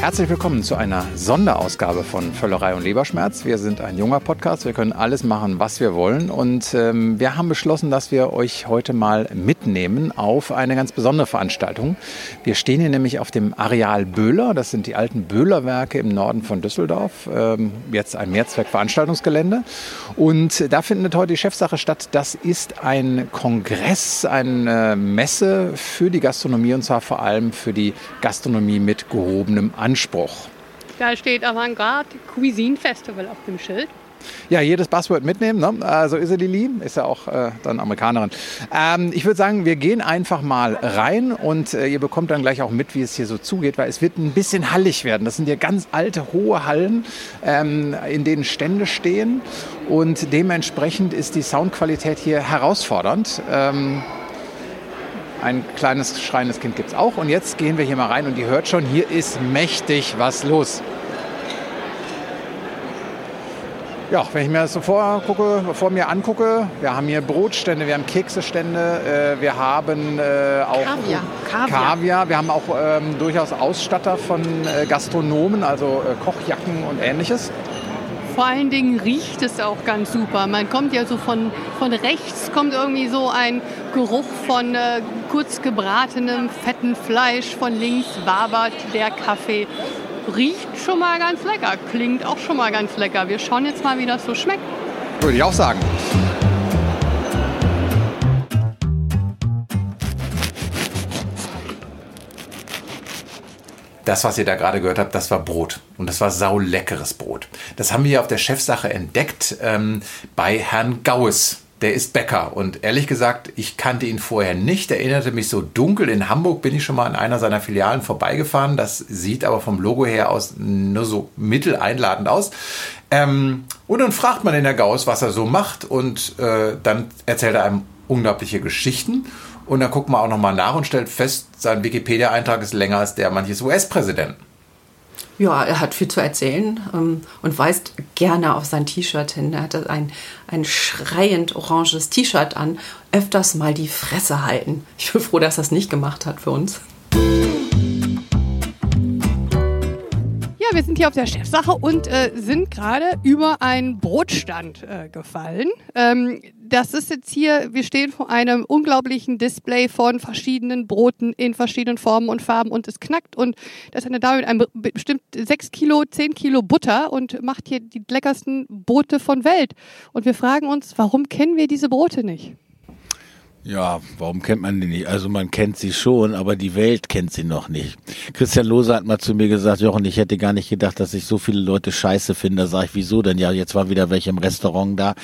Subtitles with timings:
[0.00, 3.44] Herzlich willkommen zu einer Sonderausgabe von Völlerei und Leberschmerz.
[3.44, 6.30] Wir sind ein junger Podcast, wir können alles machen, was wir wollen.
[6.30, 11.26] Und ähm, wir haben beschlossen, dass wir euch heute mal mitnehmen auf eine ganz besondere
[11.26, 11.96] Veranstaltung.
[12.44, 14.54] Wir stehen hier nämlich auf dem Areal Böhler.
[14.54, 17.28] Das sind die alten Böhlerwerke im Norden von Düsseldorf.
[17.30, 19.64] Ähm, jetzt ein Mehrzweckveranstaltungsgelände.
[20.16, 22.08] Und da findet heute die Chefsache statt.
[22.12, 27.92] Das ist ein Kongress, eine Messe für die Gastronomie und zwar vor allem für die
[28.22, 29.89] Gastronomie mit gehobenem Anspruch.
[29.90, 30.46] Anspruch.
[31.00, 33.88] Da steht Avantgarde Cuisine Festival auf dem Schild.
[34.50, 35.58] Ja, jedes Buzzword mitnehmen.
[35.58, 35.84] Ne?
[35.84, 38.30] Also ist er Lili, ist ja auch äh, dann Amerikanerin.
[38.72, 42.62] Ähm, ich würde sagen, wir gehen einfach mal rein und äh, ihr bekommt dann gleich
[42.62, 45.24] auch mit, wie es hier so zugeht, weil es wird ein bisschen hallig werden.
[45.24, 47.04] Das sind ja ganz alte, hohe Hallen,
[47.44, 49.40] ähm, in denen Stände stehen
[49.88, 53.42] und dementsprechend ist die Soundqualität hier herausfordernd.
[53.50, 54.02] Ähm,
[55.42, 57.16] ein kleines schreiendes Kind gibt es auch.
[57.16, 60.44] Und jetzt gehen wir hier mal rein und ihr hört schon, hier ist mächtig was
[60.44, 60.82] los.
[64.10, 67.94] Ja, wenn ich mir das so vorgucke, vor mir angucke, wir haben hier Brotstände, wir
[67.94, 71.22] haben Keksestände, äh, wir haben äh, auch Kaviar.
[71.48, 71.80] Kaviar.
[71.80, 72.28] Kaviar.
[72.28, 77.52] Wir haben auch ähm, durchaus Ausstatter von äh, Gastronomen, also äh, Kochjacken und ähnliches.
[78.34, 80.46] Vor allen Dingen riecht es auch ganz super.
[80.46, 83.60] Man kommt ja so von, von rechts, kommt irgendwie so ein
[83.92, 87.56] Geruch von äh, kurz gebratenem, fetten Fleisch.
[87.56, 89.66] Von links wabert der Kaffee.
[90.36, 93.28] Riecht schon mal ganz lecker, klingt auch schon mal ganz lecker.
[93.28, 94.62] Wir schauen jetzt mal, wie das so schmeckt.
[95.20, 95.80] Würde ich auch sagen.
[104.04, 105.80] Das, was ihr da gerade gehört habt, das war Brot.
[105.98, 107.48] Und das war sauleckeres Brot.
[107.76, 110.02] Das haben wir auf der Chefsache entdeckt ähm,
[110.36, 111.58] bei Herrn Gaues.
[111.80, 112.56] Der ist Bäcker.
[112.56, 114.90] Und ehrlich gesagt, ich kannte ihn vorher nicht.
[114.90, 116.10] Erinnerte mich so dunkel.
[116.10, 118.76] In Hamburg bin ich schon mal an einer seiner Filialen vorbeigefahren.
[118.76, 122.50] Das sieht aber vom Logo her aus nur so mitteleinladend aus.
[123.10, 125.86] Ähm, und dann fragt man den Herr Gauss, was er so macht.
[125.86, 129.24] Und äh, dann erzählt er einem unglaubliche Geschichten.
[129.70, 133.14] Und dann guckt man auch nochmal nach und stellt fest, sein Wikipedia-Eintrag ist länger als
[133.14, 134.34] der manches US-Präsidenten.
[135.38, 139.52] Ja, er hat viel zu erzählen ähm, und weist gerne auf sein T-Shirt hin.
[139.52, 140.10] Er hatte ein,
[140.48, 142.80] ein schreiend oranges T-Shirt an,
[143.12, 144.84] öfters mal die Fresse halten.
[144.98, 146.80] Ich bin froh, dass er es nicht gemacht hat für uns.
[150.90, 155.68] Sind hier auf der Chefsache und äh, sind gerade über einen Brotstand äh, gefallen.
[155.94, 161.54] Ähm, das ist jetzt hier, wir stehen vor einem unglaublichen Display von verschiedenen Broten in
[161.54, 163.54] verschiedenen Formen und Farben und es knackt und
[163.92, 167.78] da ist eine Dame mit einem bestimmt 6 Kilo, 10 Kilo Butter und macht hier
[167.78, 169.74] die leckersten Brote von Welt.
[170.12, 172.56] Und wir fragen uns, warum kennen wir diese Brote nicht?
[173.62, 175.06] Ja, warum kennt man die nicht?
[175.06, 177.98] Also man kennt sie schon, aber die Welt kennt sie noch nicht.
[178.32, 181.24] Christian Lohse hat mal zu mir gesagt, Jochen, ich hätte gar nicht gedacht, dass ich
[181.24, 182.62] so viele Leute scheiße finde.
[182.62, 183.36] Da sage ich, wieso denn?
[183.36, 185.14] Ja, jetzt war wieder welche im Restaurant da.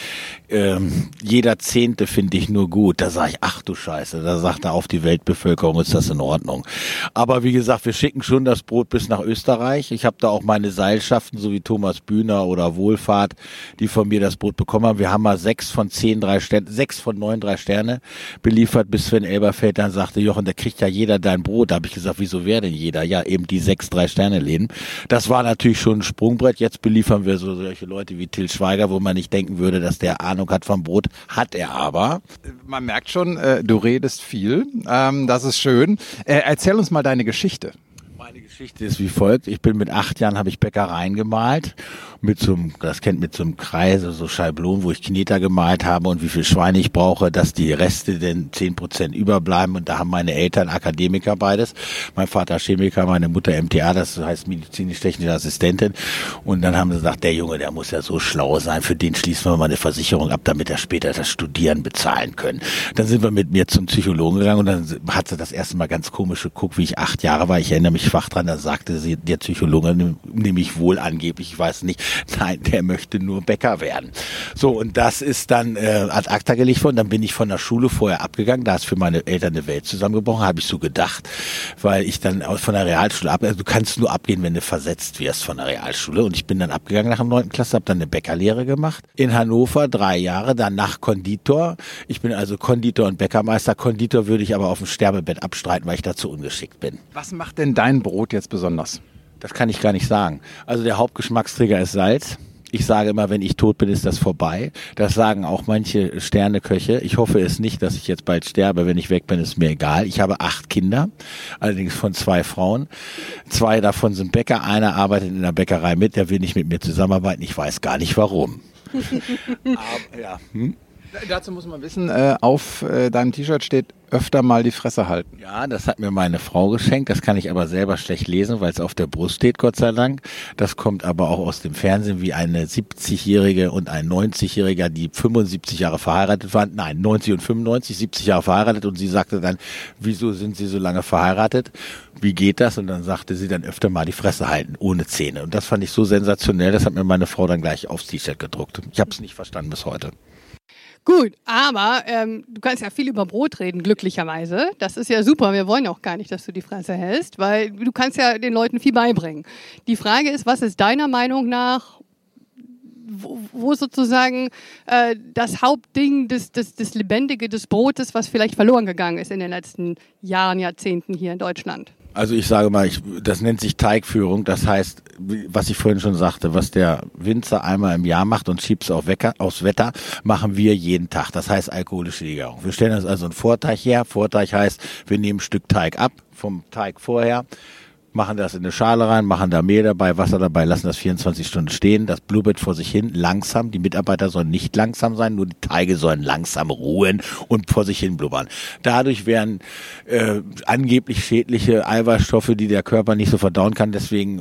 [0.48, 3.00] Ähm, jeder Zehnte finde ich nur gut.
[3.00, 4.22] Da sage ich, ach du Scheiße.
[4.22, 6.66] Da sagt er, auf die Weltbevölkerung ist das in Ordnung.
[7.14, 9.90] Aber wie gesagt, wir schicken schon das Brot bis nach Österreich.
[9.90, 13.34] Ich habe da auch meine Seilschaften, so wie Thomas Bühner oder Wohlfahrt,
[13.80, 14.98] die von mir das Brot bekommen haben.
[14.98, 18.00] Wir haben mal sechs von zehn, drei Sterne, sechs von neun, drei Sterne
[18.42, 21.70] beliefert, bis Sven Elberfeld dann sagte, Jochen, da kriegt ja jeder dein Brot.
[21.70, 23.02] Da habe ich gesagt, wieso wäre denn jeder?
[23.02, 24.68] Ja, eben die sechs Drei-Sterne-Läden.
[25.08, 26.60] Das war natürlich schon ein Sprungbrett.
[26.60, 29.98] Jetzt beliefern wir so solche Leute wie Till Schweiger, wo man nicht denken würde, dass
[29.98, 31.06] der Ahnung hat vom Brot.
[31.28, 32.20] Hat er aber.
[32.66, 34.66] Man merkt schon, äh, du redest viel.
[34.88, 35.98] Ähm, das ist schön.
[36.24, 37.72] Äh, erzähl uns mal deine Geschichte.
[38.36, 39.46] Meine Geschichte ist wie folgt.
[39.46, 41.74] Ich bin mit acht Jahren, habe ich Bäckereien gemalt
[42.20, 45.84] mit so einem, das kennt mit so einem Kreis, so Schablon, wo ich Kneter gemalt
[45.84, 49.76] habe und wie viel Schweine ich brauche, dass die Reste denn zehn Prozent überbleiben.
[49.76, 51.74] Und da haben meine Eltern Akademiker beides.
[52.14, 55.92] Mein Vater Chemiker, meine Mutter MTA, das heißt medizinisch-technische Assistentin.
[56.44, 59.14] Und dann haben sie gesagt, der Junge, der muss ja so schlau sein, für den
[59.14, 62.60] schließen wir mal eine Versicherung ab, damit er später das Studieren bezahlen können.
[62.94, 65.86] Dann sind wir mit mir zum Psychologen gegangen und dann hat sie das erste Mal
[65.86, 67.60] ganz komisch geguckt, wie ich acht Jahre war.
[67.60, 71.82] Ich erinnere mich schwach dran, da sagte sie, der Psychologe, nämlich wohl angeblich, ich weiß
[71.82, 72.02] nicht,
[72.38, 74.10] Nein, der möchte nur Bäcker werden.
[74.54, 76.96] So, und das ist dann äh, ad acta gelegt worden.
[76.96, 78.64] Dann bin ich von der Schule vorher abgegangen.
[78.64, 81.28] Da ist für meine Eltern eine Welt zusammengebrochen, habe ich so gedacht,
[81.80, 85.20] weil ich dann von der Realschule ab, also du kannst nur abgehen, wenn du versetzt
[85.20, 86.24] wirst von der Realschule.
[86.24, 89.04] Und ich bin dann abgegangen nach dem neunten Klasse, habe dann eine Bäckerlehre gemacht.
[89.14, 91.76] In Hannover drei Jahre, danach Konditor.
[92.08, 93.74] Ich bin also Konditor und Bäckermeister.
[93.74, 96.98] Konditor würde ich aber auf dem Sterbebett abstreiten, weil ich dazu ungeschickt bin.
[97.12, 99.00] Was macht denn dein Brot jetzt besonders?
[99.40, 100.40] Das kann ich gar nicht sagen.
[100.64, 102.38] Also der Hauptgeschmacksträger ist Salz.
[102.72, 104.72] Ich sage immer, wenn ich tot bin, ist das vorbei.
[104.96, 106.98] Das sagen auch manche Sterneköche.
[106.98, 108.86] Ich hoffe es nicht, dass ich jetzt bald sterbe.
[108.86, 110.06] Wenn ich weg bin, ist mir egal.
[110.06, 111.08] Ich habe acht Kinder,
[111.60, 112.88] allerdings von zwei Frauen.
[113.48, 114.64] Zwei davon sind Bäcker.
[114.64, 116.16] Einer arbeitet in der Bäckerei mit.
[116.16, 117.42] Der will nicht mit mir zusammenarbeiten.
[117.42, 118.60] Ich weiß gar nicht warum.
[119.64, 120.40] Aber, ja.
[120.52, 120.76] Hm?
[121.28, 125.38] Dazu muss man wissen, äh, auf äh, deinem T-Shirt steht öfter mal die Fresse halten.
[125.40, 127.10] Ja, das hat mir meine Frau geschenkt.
[127.10, 129.92] Das kann ich aber selber schlecht lesen, weil es auf der Brust steht, Gott sei
[129.92, 130.20] Dank.
[130.56, 135.80] Das kommt aber auch aus dem Fernsehen, wie eine 70-Jährige und ein 90-Jähriger, die 75
[135.80, 136.72] Jahre verheiratet waren.
[136.74, 138.84] Nein, 90 und 95, 70 Jahre verheiratet.
[138.84, 139.58] Und sie sagte dann,
[139.98, 141.72] wieso sind sie so lange verheiratet?
[142.20, 142.78] Wie geht das?
[142.78, 145.42] Und dann sagte sie dann öfter mal die Fresse halten, ohne Zähne.
[145.42, 146.72] Und das fand ich so sensationell.
[146.72, 148.80] Das hat mir meine Frau dann gleich aufs T-Shirt gedruckt.
[148.92, 150.10] Ich habe es nicht verstanden bis heute.
[151.06, 154.72] Gut, aber ähm, du kannst ja viel über Brot reden, glücklicherweise.
[154.78, 155.52] Das ist ja super.
[155.52, 158.52] Wir wollen auch gar nicht, dass du die Fresse hältst, weil du kannst ja den
[158.52, 159.44] Leuten viel beibringen.
[159.86, 162.00] Die Frage ist, was ist deiner Meinung nach,
[163.06, 164.48] wo, wo sozusagen
[164.86, 169.38] äh, das Hauptding, des, des, das Lebendige des Brotes, was vielleicht verloren gegangen ist in
[169.38, 171.92] den letzten Jahren, Jahrzehnten hier in Deutschland?
[172.16, 174.44] Also ich sage mal, ich, das nennt sich Teigführung.
[174.44, 175.02] Das heißt,
[175.48, 178.90] was ich vorhin schon sagte, was der Winzer einmal im Jahr macht und schiebt es
[178.90, 179.92] auf Wecker, aufs Wetter,
[180.24, 181.30] machen wir jeden Tag.
[181.32, 182.64] Das heißt alkoholische Legierung.
[182.64, 184.06] Wir stellen uns also einen Vorteig her.
[184.06, 187.44] Vorteig heißt, wir nehmen ein Stück Teig ab vom Teig vorher,
[188.16, 191.46] machen das in eine Schale rein, machen da Mehl dabei, Wasser dabei, lassen das 24
[191.46, 193.70] Stunden stehen, das blubbert vor sich hin, langsam.
[193.70, 198.00] Die Mitarbeiter sollen nicht langsam sein, nur die Teige sollen langsam ruhen und vor sich
[198.00, 198.48] hin blubbern.
[198.82, 199.60] Dadurch werden
[200.06, 204.40] äh, angeblich schädliche Eiweißstoffe, die der Körper nicht so verdauen kann, deswegen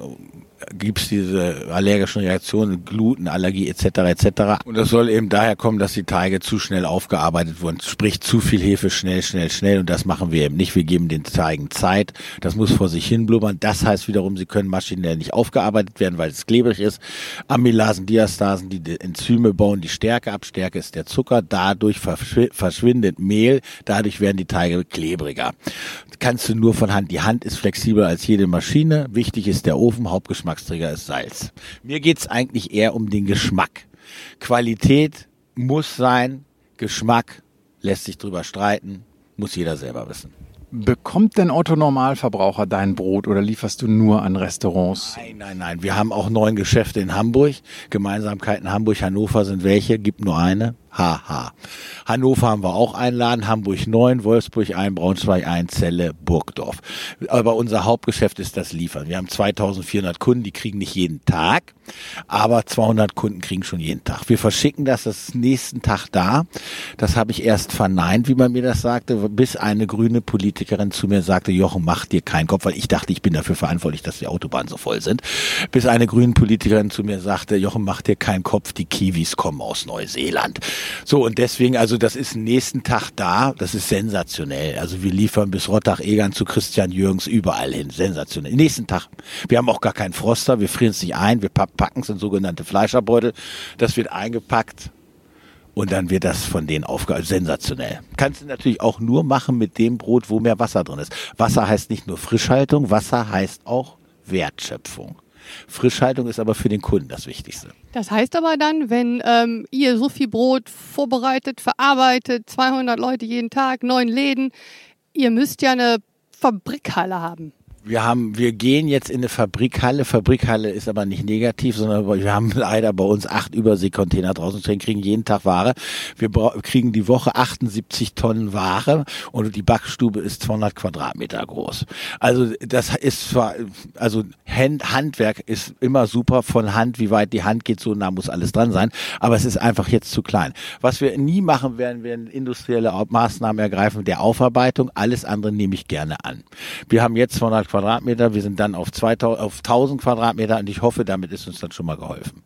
[0.74, 3.86] gibt es diese allergischen Reaktionen, Glutenallergie etc.
[3.86, 4.66] etc.
[4.66, 7.80] Und das soll eben daher kommen, dass die Teige zu schnell aufgearbeitet wurden.
[7.82, 9.80] Sprich zu viel Hefe schnell, schnell, schnell.
[9.80, 10.76] Und das machen wir eben nicht.
[10.76, 12.14] Wir geben den Teigen Zeit.
[12.42, 13.58] Das muss vor sich hin blubbern.
[13.60, 17.00] Das heißt wiederum, sie können maschinell nicht aufgearbeitet werden, weil es klebrig ist.
[17.48, 20.46] Amylasen, Diastasen, die, Enzyme bauen die Stärke ab.
[20.46, 21.42] Stärke ist der Zucker.
[21.42, 23.62] Dadurch verschwindet Mehl.
[23.86, 25.54] Dadurch werden die Teige klebriger.
[26.10, 27.12] Das kannst du nur von Hand.
[27.12, 29.08] Die Hand ist flexibler als jede Maschine.
[29.12, 31.52] Wichtig ist der Ofen, Hauptgeschmack Geschmacksträger ist Salz.
[31.84, 33.88] Mir geht's eigentlich eher um den Geschmack.
[34.40, 36.46] Qualität muss sein,
[36.78, 37.44] Geschmack
[37.81, 39.04] lässt sich drüber streiten,
[39.36, 40.34] muss jeder selber wissen.
[40.72, 45.16] Bekommt denn Otto Normalverbraucher dein Brot oder lieferst du nur an Restaurants?
[45.18, 45.84] Nein, nein, nein.
[45.84, 47.56] Wir haben auch neun Geschäfte in Hamburg.
[47.90, 50.00] Gemeinsamkeiten Hamburg, Hannover sind welche?
[50.00, 50.75] Gibt nur eine.
[50.97, 51.51] Haha.
[52.06, 56.77] Hannover haben wir auch einladen, Hamburg 9, Wolfsburg 1, Braunschweig 1, Celle, Burgdorf.
[57.27, 59.09] Aber unser Hauptgeschäft ist das Liefern.
[59.09, 61.74] Wir haben 2400 Kunden, die kriegen nicht jeden Tag,
[62.27, 64.30] aber 200 Kunden kriegen schon jeden Tag.
[64.30, 66.45] Wir verschicken das das nächsten Tag da.
[66.95, 71.07] Das habe ich erst verneint, wie man mir das sagte, bis eine grüne Politikerin zu
[71.07, 74.19] mir sagte, Jochen, mach dir keinen Kopf, weil ich dachte, ich bin dafür verantwortlich, dass
[74.19, 75.21] die Autobahnen so voll sind.
[75.71, 79.59] Bis eine grüne Politikerin zu mir sagte, Jochen, mach dir keinen Kopf, die Kiwis kommen
[79.59, 80.59] aus Neuseeland.
[81.04, 84.78] So, und deswegen, also das ist nächsten Tag da, das ist sensationell.
[84.80, 88.54] Also wir liefern bis Rottach-Egern zu Christian Jürgens überall hin, sensationell.
[88.54, 89.08] Nächsten Tag.
[89.48, 92.18] Wir haben auch gar keinen Froster, wir frieren es nicht ein, wir packen es in
[92.18, 93.34] sogenannte Fleischerbeutel.
[93.78, 94.92] Das wird eingepackt
[95.76, 97.28] und dann wird das von denen aufgehalten.
[97.28, 98.00] Sensationell.
[98.18, 101.14] Kannst du natürlich auch nur machen mit dem Brot, wo mehr Wasser drin ist.
[101.38, 105.18] Wasser heißt nicht nur Frischhaltung, Wasser heißt auch Wertschöpfung.
[105.68, 107.69] Frischhaltung ist aber für den Kunden das Wichtigste.
[107.94, 113.49] Das heißt aber dann, wenn ähm, ihr so viel Brot vorbereitet, verarbeitet, 200 Leute jeden
[113.49, 114.52] Tag, neun Läden,
[115.14, 115.97] ihr müsst ja eine
[116.37, 117.54] Fabrikhalle haben
[117.85, 120.06] wir haben, wir gehen jetzt in eine Fabrikhalle.
[120.06, 124.80] Fabrikhalle ist aber nicht negativ, sondern wir haben leider bei uns acht Überseekontainer draußen stehen,
[124.80, 125.73] kriegen jeden Tag Ware.
[126.18, 126.30] Wir
[126.63, 131.85] kriegen die Woche 78 Tonnen Ware und die Backstube ist 200 Quadratmeter groß.
[132.19, 133.54] Also das ist zwar,
[133.95, 138.30] also Handwerk ist immer super von Hand, wie weit die Hand geht, so nah muss
[138.30, 138.89] alles dran sein,
[139.19, 140.54] aber es ist einfach jetzt zu klein.
[140.81, 144.89] Was wir nie machen werden, werden industrielle Maßnahmen ergreifen der Aufarbeitung.
[144.95, 146.44] Alles andere nehme ich gerne an.
[146.89, 148.34] Wir haben jetzt 200 Quadratmeter.
[148.34, 151.72] Wir sind dann auf, 2000, auf 1000 Quadratmeter und ich hoffe, damit ist uns dann
[151.72, 152.44] schon mal geholfen.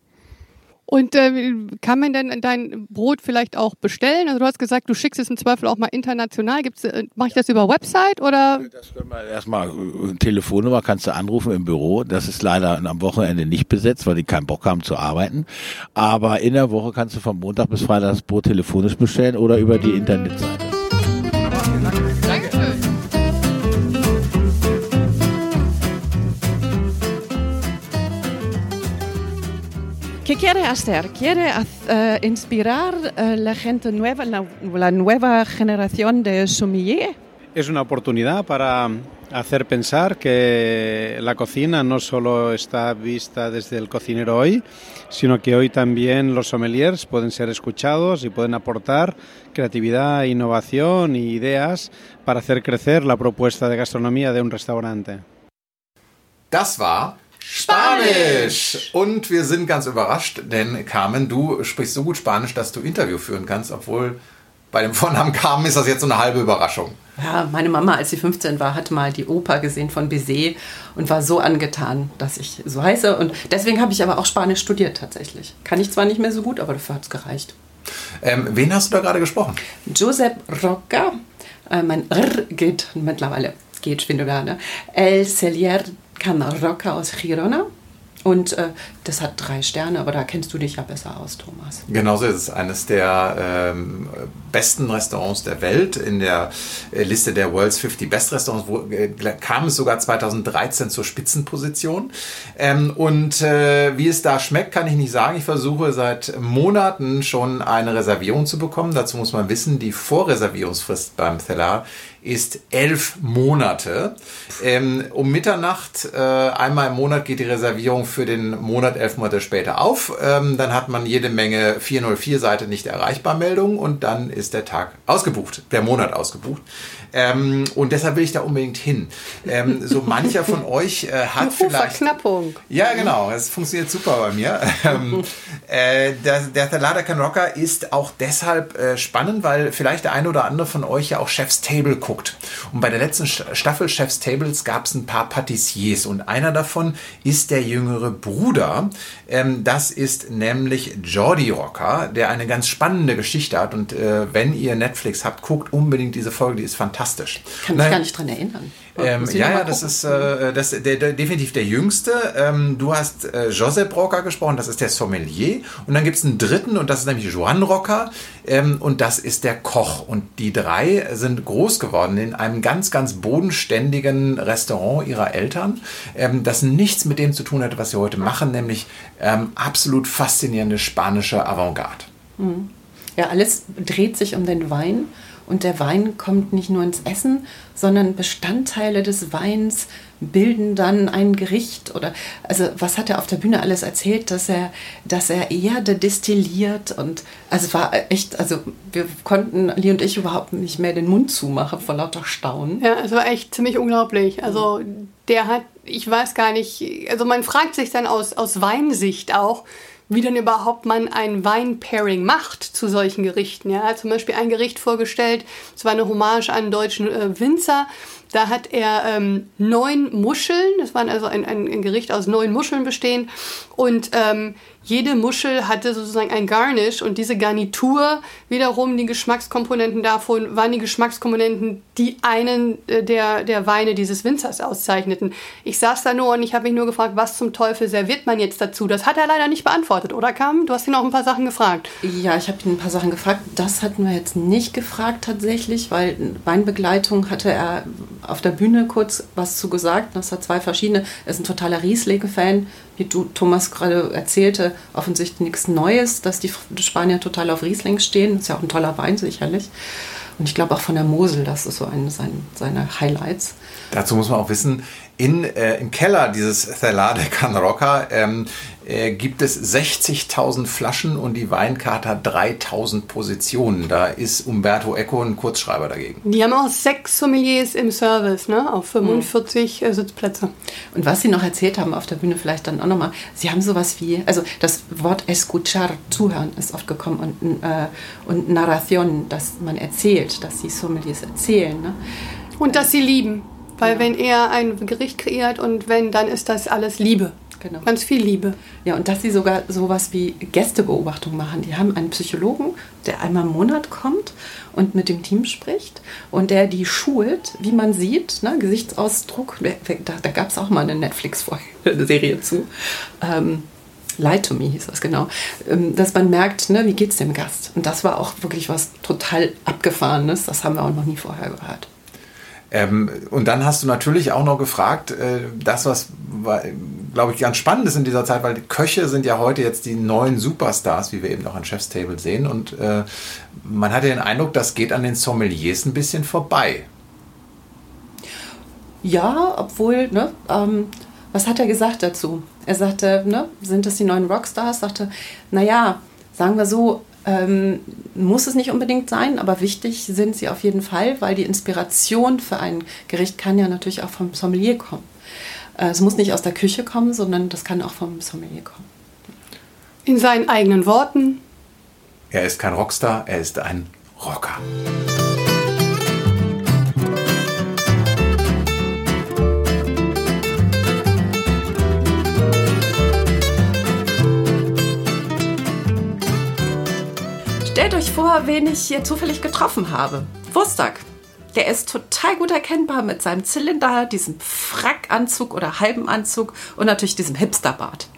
[0.87, 4.27] Und äh, kann man denn dein Brot vielleicht auch bestellen?
[4.27, 6.63] Also du hast gesagt, du schickst es im Zweifel auch mal international.
[6.63, 8.59] Gibt's, äh, mache ich das über Website oder?
[8.71, 12.03] Das können wir erstmal äh, Telefonnummer kannst du anrufen im Büro.
[12.03, 15.45] Das ist leider am Wochenende nicht besetzt, weil die keinen Bock haben zu arbeiten.
[15.93, 19.59] Aber in der Woche kannst du von Montag bis Freitag das Brot telefonisch bestellen oder
[19.59, 20.69] über die Internetseite.
[22.41, 22.88] ¿Qué
[30.39, 31.09] quiere hacer?
[31.09, 37.15] ¿Quiere uh, inspirar uh, la gente nueva, la, la, nueva generación de sommelier?
[37.53, 38.89] Es una oportunidad para
[39.31, 44.63] hacer pensar que la cocina no solo está vista desde el cocinero hoy,
[45.09, 49.17] sino que hoy también los sommeliers pueden ser escuchados y pueden aportar
[49.53, 51.91] creatividad, innovación y ideas
[52.23, 55.19] para hacer crecer la propuesta de gastronomía de un restaurante.
[56.49, 58.91] Das war Spanisch!
[58.93, 63.17] Und wir sind ganz überrascht, denn Carmen, du sprichst so gut Spanisch, dass du Interview
[63.17, 64.19] führen kannst, obwohl
[64.71, 66.93] bei dem Vornamen Carmen ist das jetzt so eine halbe Überraschung.
[67.17, 70.57] Ja, meine Mama, als sie 15 war, hat mal die Oper gesehen von Bizet
[70.95, 73.17] und war so angetan, dass ich so heiße.
[73.17, 75.55] Und deswegen habe ich aber auch Spanisch studiert tatsächlich.
[75.63, 77.55] Kann ich zwar nicht mehr so gut, aber dafür hat es gereicht.
[78.21, 79.55] Ähm, wen hast du da gerade gesprochen?
[79.95, 81.13] Josep Roca,
[81.71, 84.59] äh, mein R geht mittlerweile, geht schwindeler, ne?
[84.93, 85.83] El Celier
[86.19, 87.65] Can Roca aus Girona.
[88.23, 88.69] Und äh,
[89.05, 91.83] das hat drei Sterne, aber da kennst du dich ja besser aus, Thomas.
[91.87, 94.09] Genauso ist es eines der ähm,
[94.51, 95.95] besten Restaurants der Welt.
[95.95, 96.51] In der
[96.91, 99.07] äh, Liste der World's 50 Best Restaurants wo, äh,
[99.39, 102.11] kam es sogar 2013 zur Spitzenposition.
[102.57, 105.37] Ähm, und äh, wie es da schmeckt, kann ich nicht sagen.
[105.37, 108.93] Ich versuche seit Monaten schon eine Reservierung zu bekommen.
[108.93, 111.85] Dazu muss man wissen, die Vorreservierungsfrist beim Teller
[112.21, 114.15] ist elf Monate.
[114.63, 119.41] Ähm, um Mitternacht, äh, einmal im Monat geht die Reservierung für den Monat elf Monate
[119.41, 120.13] später auf.
[120.21, 124.91] Ähm, dann hat man jede Menge 404-Seite nicht erreichbar Meldungen und dann ist der Tag
[125.05, 126.61] ausgebucht, der Monat ausgebucht.
[127.11, 129.07] Ähm, und deshalb will ich da unbedingt hin.
[129.47, 131.97] Ähm, so mancher von euch äh, hat vielleicht...
[131.97, 132.55] Verknappung.
[132.69, 133.31] Ja, genau.
[133.31, 134.59] Es funktioniert super bei mir.
[134.85, 135.23] Ähm,
[135.67, 140.29] äh, der, der Thalada Can Rocker ist auch deshalb äh, spannend, weil vielleicht der eine
[140.29, 142.37] oder andere von euch ja auch Chef's Table guckt.
[142.73, 146.95] Und bei der letzten Staffel Chef's Tables gab es ein paar Patissiers und einer davon
[147.23, 148.89] ist der jüngere Bruder.
[149.27, 153.75] Ähm, das ist nämlich Jordi Rocker, der eine ganz spannende Geschichte hat.
[153.75, 157.41] Und äh, wenn ihr Netflix habt, guckt unbedingt diese Folge, die ist fantastisch.
[157.67, 158.71] Kann mich gar nicht dran erinnern.
[159.03, 162.11] Ähm, ja, ja, das ist äh, das, der, der, definitiv der Jüngste.
[162.35, 165.61] Ähm, du hast äh, Josep Rocker gesprochen, das ist der Sommelier.
[165.87, 168.11] Und dann gibt es einen dritten und das ist nämlich Joan Rocker
[168.47, 170.07] ähm, und das ist der Koch.
[170.07, 175.81] Und die drei sind groß geworden in einem ganz, ganz bodenständigen Restaurant ihrer Eltern,
[176.15, 178.87] ähm, das nichts mit dem zu tun hat, was sie heute machen, nämlich
[179.19, 182.05] ähm, absolut faszinierende spanische Avantgarde.
[183.17, 185.05] Ja, alles dreht sich um den Wein
[185.49, 189.87] und der Wein kommt nicht nur ins Essen, sondern Bestandteile des Weins
[190.21, 192.13] bilden dann ein Gericht oder
[192.43, 194.71] also was hat er auf der Bühne alles erzählt, dass er
[195.05, 198.59] dass er Erde destilliert und also es war echt also
[198.91, 202.81] wir konnten Lee und ich überhaupt nicht mehr den Mund zumachen vor lauter Staunen.
[202.81, 204.43] Ja, es war echt ziemlich unglaublich.
[204.43, 204.81] Also
[205.29, 209.63] der hat, ich weiß gar nicht, also man fragt sich dann aus, aus Weinsicht auch,
[210.09, 213.69] wie denn überhaupt man ein Wein-Pairing macht zu solchen Gerichten.
[213.69, 217.07] Ja, er hat zum Beispiel ein Gericht vorgestellt, es war eine Hommage an einen deutschen
[217.07, 217.87] äh, Winzer.
[218.31, 222.51] Da hat er ähm, neun Muscheln, das waren also ein, ein, ein Gericht aus neun
[222.51, 223.29] Muscheln bestehend
[223.75, 224.55] und ähm,
[224.89, 230.79] jede Muschel hatte sozusagen ein Garnish und diese Garnitur wiederum die Geschmackskomponenten davon waren die
[230.79, 235.33] Geschmackskomponenten, die einen äh, der, der Weine dieses Winzers auszeichneten.
[235.63, 238.39] Ich saß da nur und ich habe mich nur gefragt, was zum Teufel serviert man
[238.39, 238.87] jetzt dazu?
[238.87, 240.65] Das hat er leider nicht beantwortet, oder Kam?
[240.65, 241.89] Du hast ihn auch ein paar Sachen gefragt.
[242.01, 243.41] Ja, ich habe ihn ein paar Sachen gefragt.
[243.55, 247.83] Das hatten wir jetzt nicht gefragt tatsächlich, weil Weinbegleitung hatte er
[248.25, 250.15] auf der Bühne kurz was zu gesagt.
[250.15, 251.05] Das hat zwei verschiedene.
[251.25, 252.67] Er ist ein totaler Riesling-Fan,
[252.99, 254.75] wie du, Thomas gerade erzählte.
[254.93, 258.39] Offensichtlich nichts Neues, dass die Spanier total auf Riesling stehen.
[258.39, 259.69] Ist ja auch ein toller Wein, sicherlich.
[260.39, 263.55] Und ich glaube auch von der Mosel, das ist so eine sein, seiner Highlights.
[263.91, 264.83] Dazu muss man auch wissen,
[265.19, 268.45] in, äh, im Keller dieses Celar de Can Roca ähm,
[268.85, 273.89] äh, gibt es 60.000 Flaschen und die Weinkarte hat 3.000 Positionen.
[273.89, 276.21] Da ist Umberto Eco ein Kurzschreiber dagegen.
[276.23, 278.71] Die haben auch sechs Sommeliers im Service, ne?
[278.71, 280.49] Auf 45 äh, Sitzplätze.
[280.95, 283.61] Und was Sie noch erzählt haben auf der Bühne, vielleicht dann auch nochmal, Sie haben
[283.61, 287.87] sowas wie, also das Wort escuchar, zuhören, ist oft gekommen und, äh,
[288.25, 291.81] und Narration, dass man erzählt, dass die Sommeliers erzählen.
[291.81, 291.93] Ne?
[292.59, 293.41] Und dass sie lieben.
[293.77, 297.31] Weil wenn er ein Gericht kreiert und wenn, dann ist das alles Liebe.
[297.61, 297.79] Genau.
[297.83, 298.53] Ganz viel Liebe.
[298.85, 301.61] Ja, und dass sie sogar sowas wie Gästebeobachtung machen.
[301.61, 302.73] Die haben einen Psychologen,
[303.05, 304.33] der einmal im Monat kommt
[304.73, 309.57] und mit dem Team spricht und der die schult, wie man sieht, ne, Gesichtsausdruck.
[310.05, 312.65] Da, da gab es auch mal eine Netflix-Serie zu.
[313.21, 313.63] Ähm,
[314.19, 315.27] Lie to Me hieß das genau,
[315.69, 317.71] ähm, dass man merkt, ne, wie geht's dem Gast.
[317.75, 320.45] Und das war auch wirklich was total abgefahrenes.
[320.45, 321.87] Das haben wir auch noch nie vorher gehört.
[322.71, 326.09] Ähm, und dann hast du natürlich auch noch gefragt, äh, das, was,
[327.13, 329.85] glaube ich, ganz spannend ist in dieser Zeit, weil die Köche sind ja heute jetzt
[329.85, 332.45] die neuen Superstars, wie wir eben auch an Chef's Table sehen.
[332.45, 333.03] Und äh,
[333.63, 336.83] man hatte den Eindruck, das geht an den Sommeliers ein bisschen vorbei.
[339.01, 340.87] Ja, obwohl, ne, ähm,
[341.31, 342.43] was hat er gesagt dazu?
[342.65, 344.79] Er sagte, ne, sind das die neuen Rockstars?
[344.79, 345.11] Sagte,
[345.51, 346.01] naja,
[346.33, 347.81] sagen wir so, ähm,
[348.15, 352.39] muss es nicht unbedingt sein, aber wichtig sind sie auf jeden Fall, weil die Inspiration
[352.39, 355.03] für ein Gericht kann ja natürlich auch vom Sommelier kommen.
[355.77, 358.85] Äh, es muss nicht aus der Küche kommen, sondern das kann auch vom Sommelier kommen.
[360.05, 361.41] In seinen eigenen Worten.
[362.31, 363.87] Er ist kein Rockstar, er ist ein
[364.23, 364.57] Rocker.
[377.79, 380.25] Stellt euch vor, wen ich hier zufällig getroffen habe.
[380.51, 380.99] Wustak.
[381.55, 387.15] Der ist total gut erkennbar mit seinem Zylinder, diesem Frackanzug oder halben Anzug und natürlich
[387.15, 388.09] diesem Hipsterbart.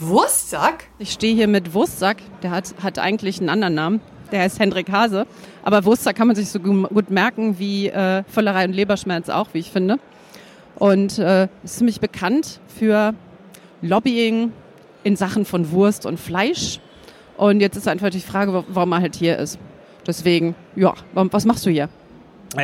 [0.00, 0.88] Wurstsack?
[0.98, 2.16] Ich stehe hier mit Wurstsack.
[2.42, 4.00] Der hat, hat eigentlich einen anderen Namen.
[4.32, 5.28] Der heißt Hendrik Hase.
[5.62, 9.60] Aber Wurstsack kann man sich so gut merken wie äh, Völlerei und Leberschmerz auch, wie
[9.60, 10.00] ich finde.
[10.74, 13.14] Und äh, ist ziemlich bekannt für
[13.82, 14.50] Lobbying
[15.04, 16.80] in Sachen von Wurst und Fleisch.
[17.36, 19.58] Und jetzt ist einfach die Frage, warum er halt hier ist.
[20.06, 21.88] Deswegen, ja, was machst du hier?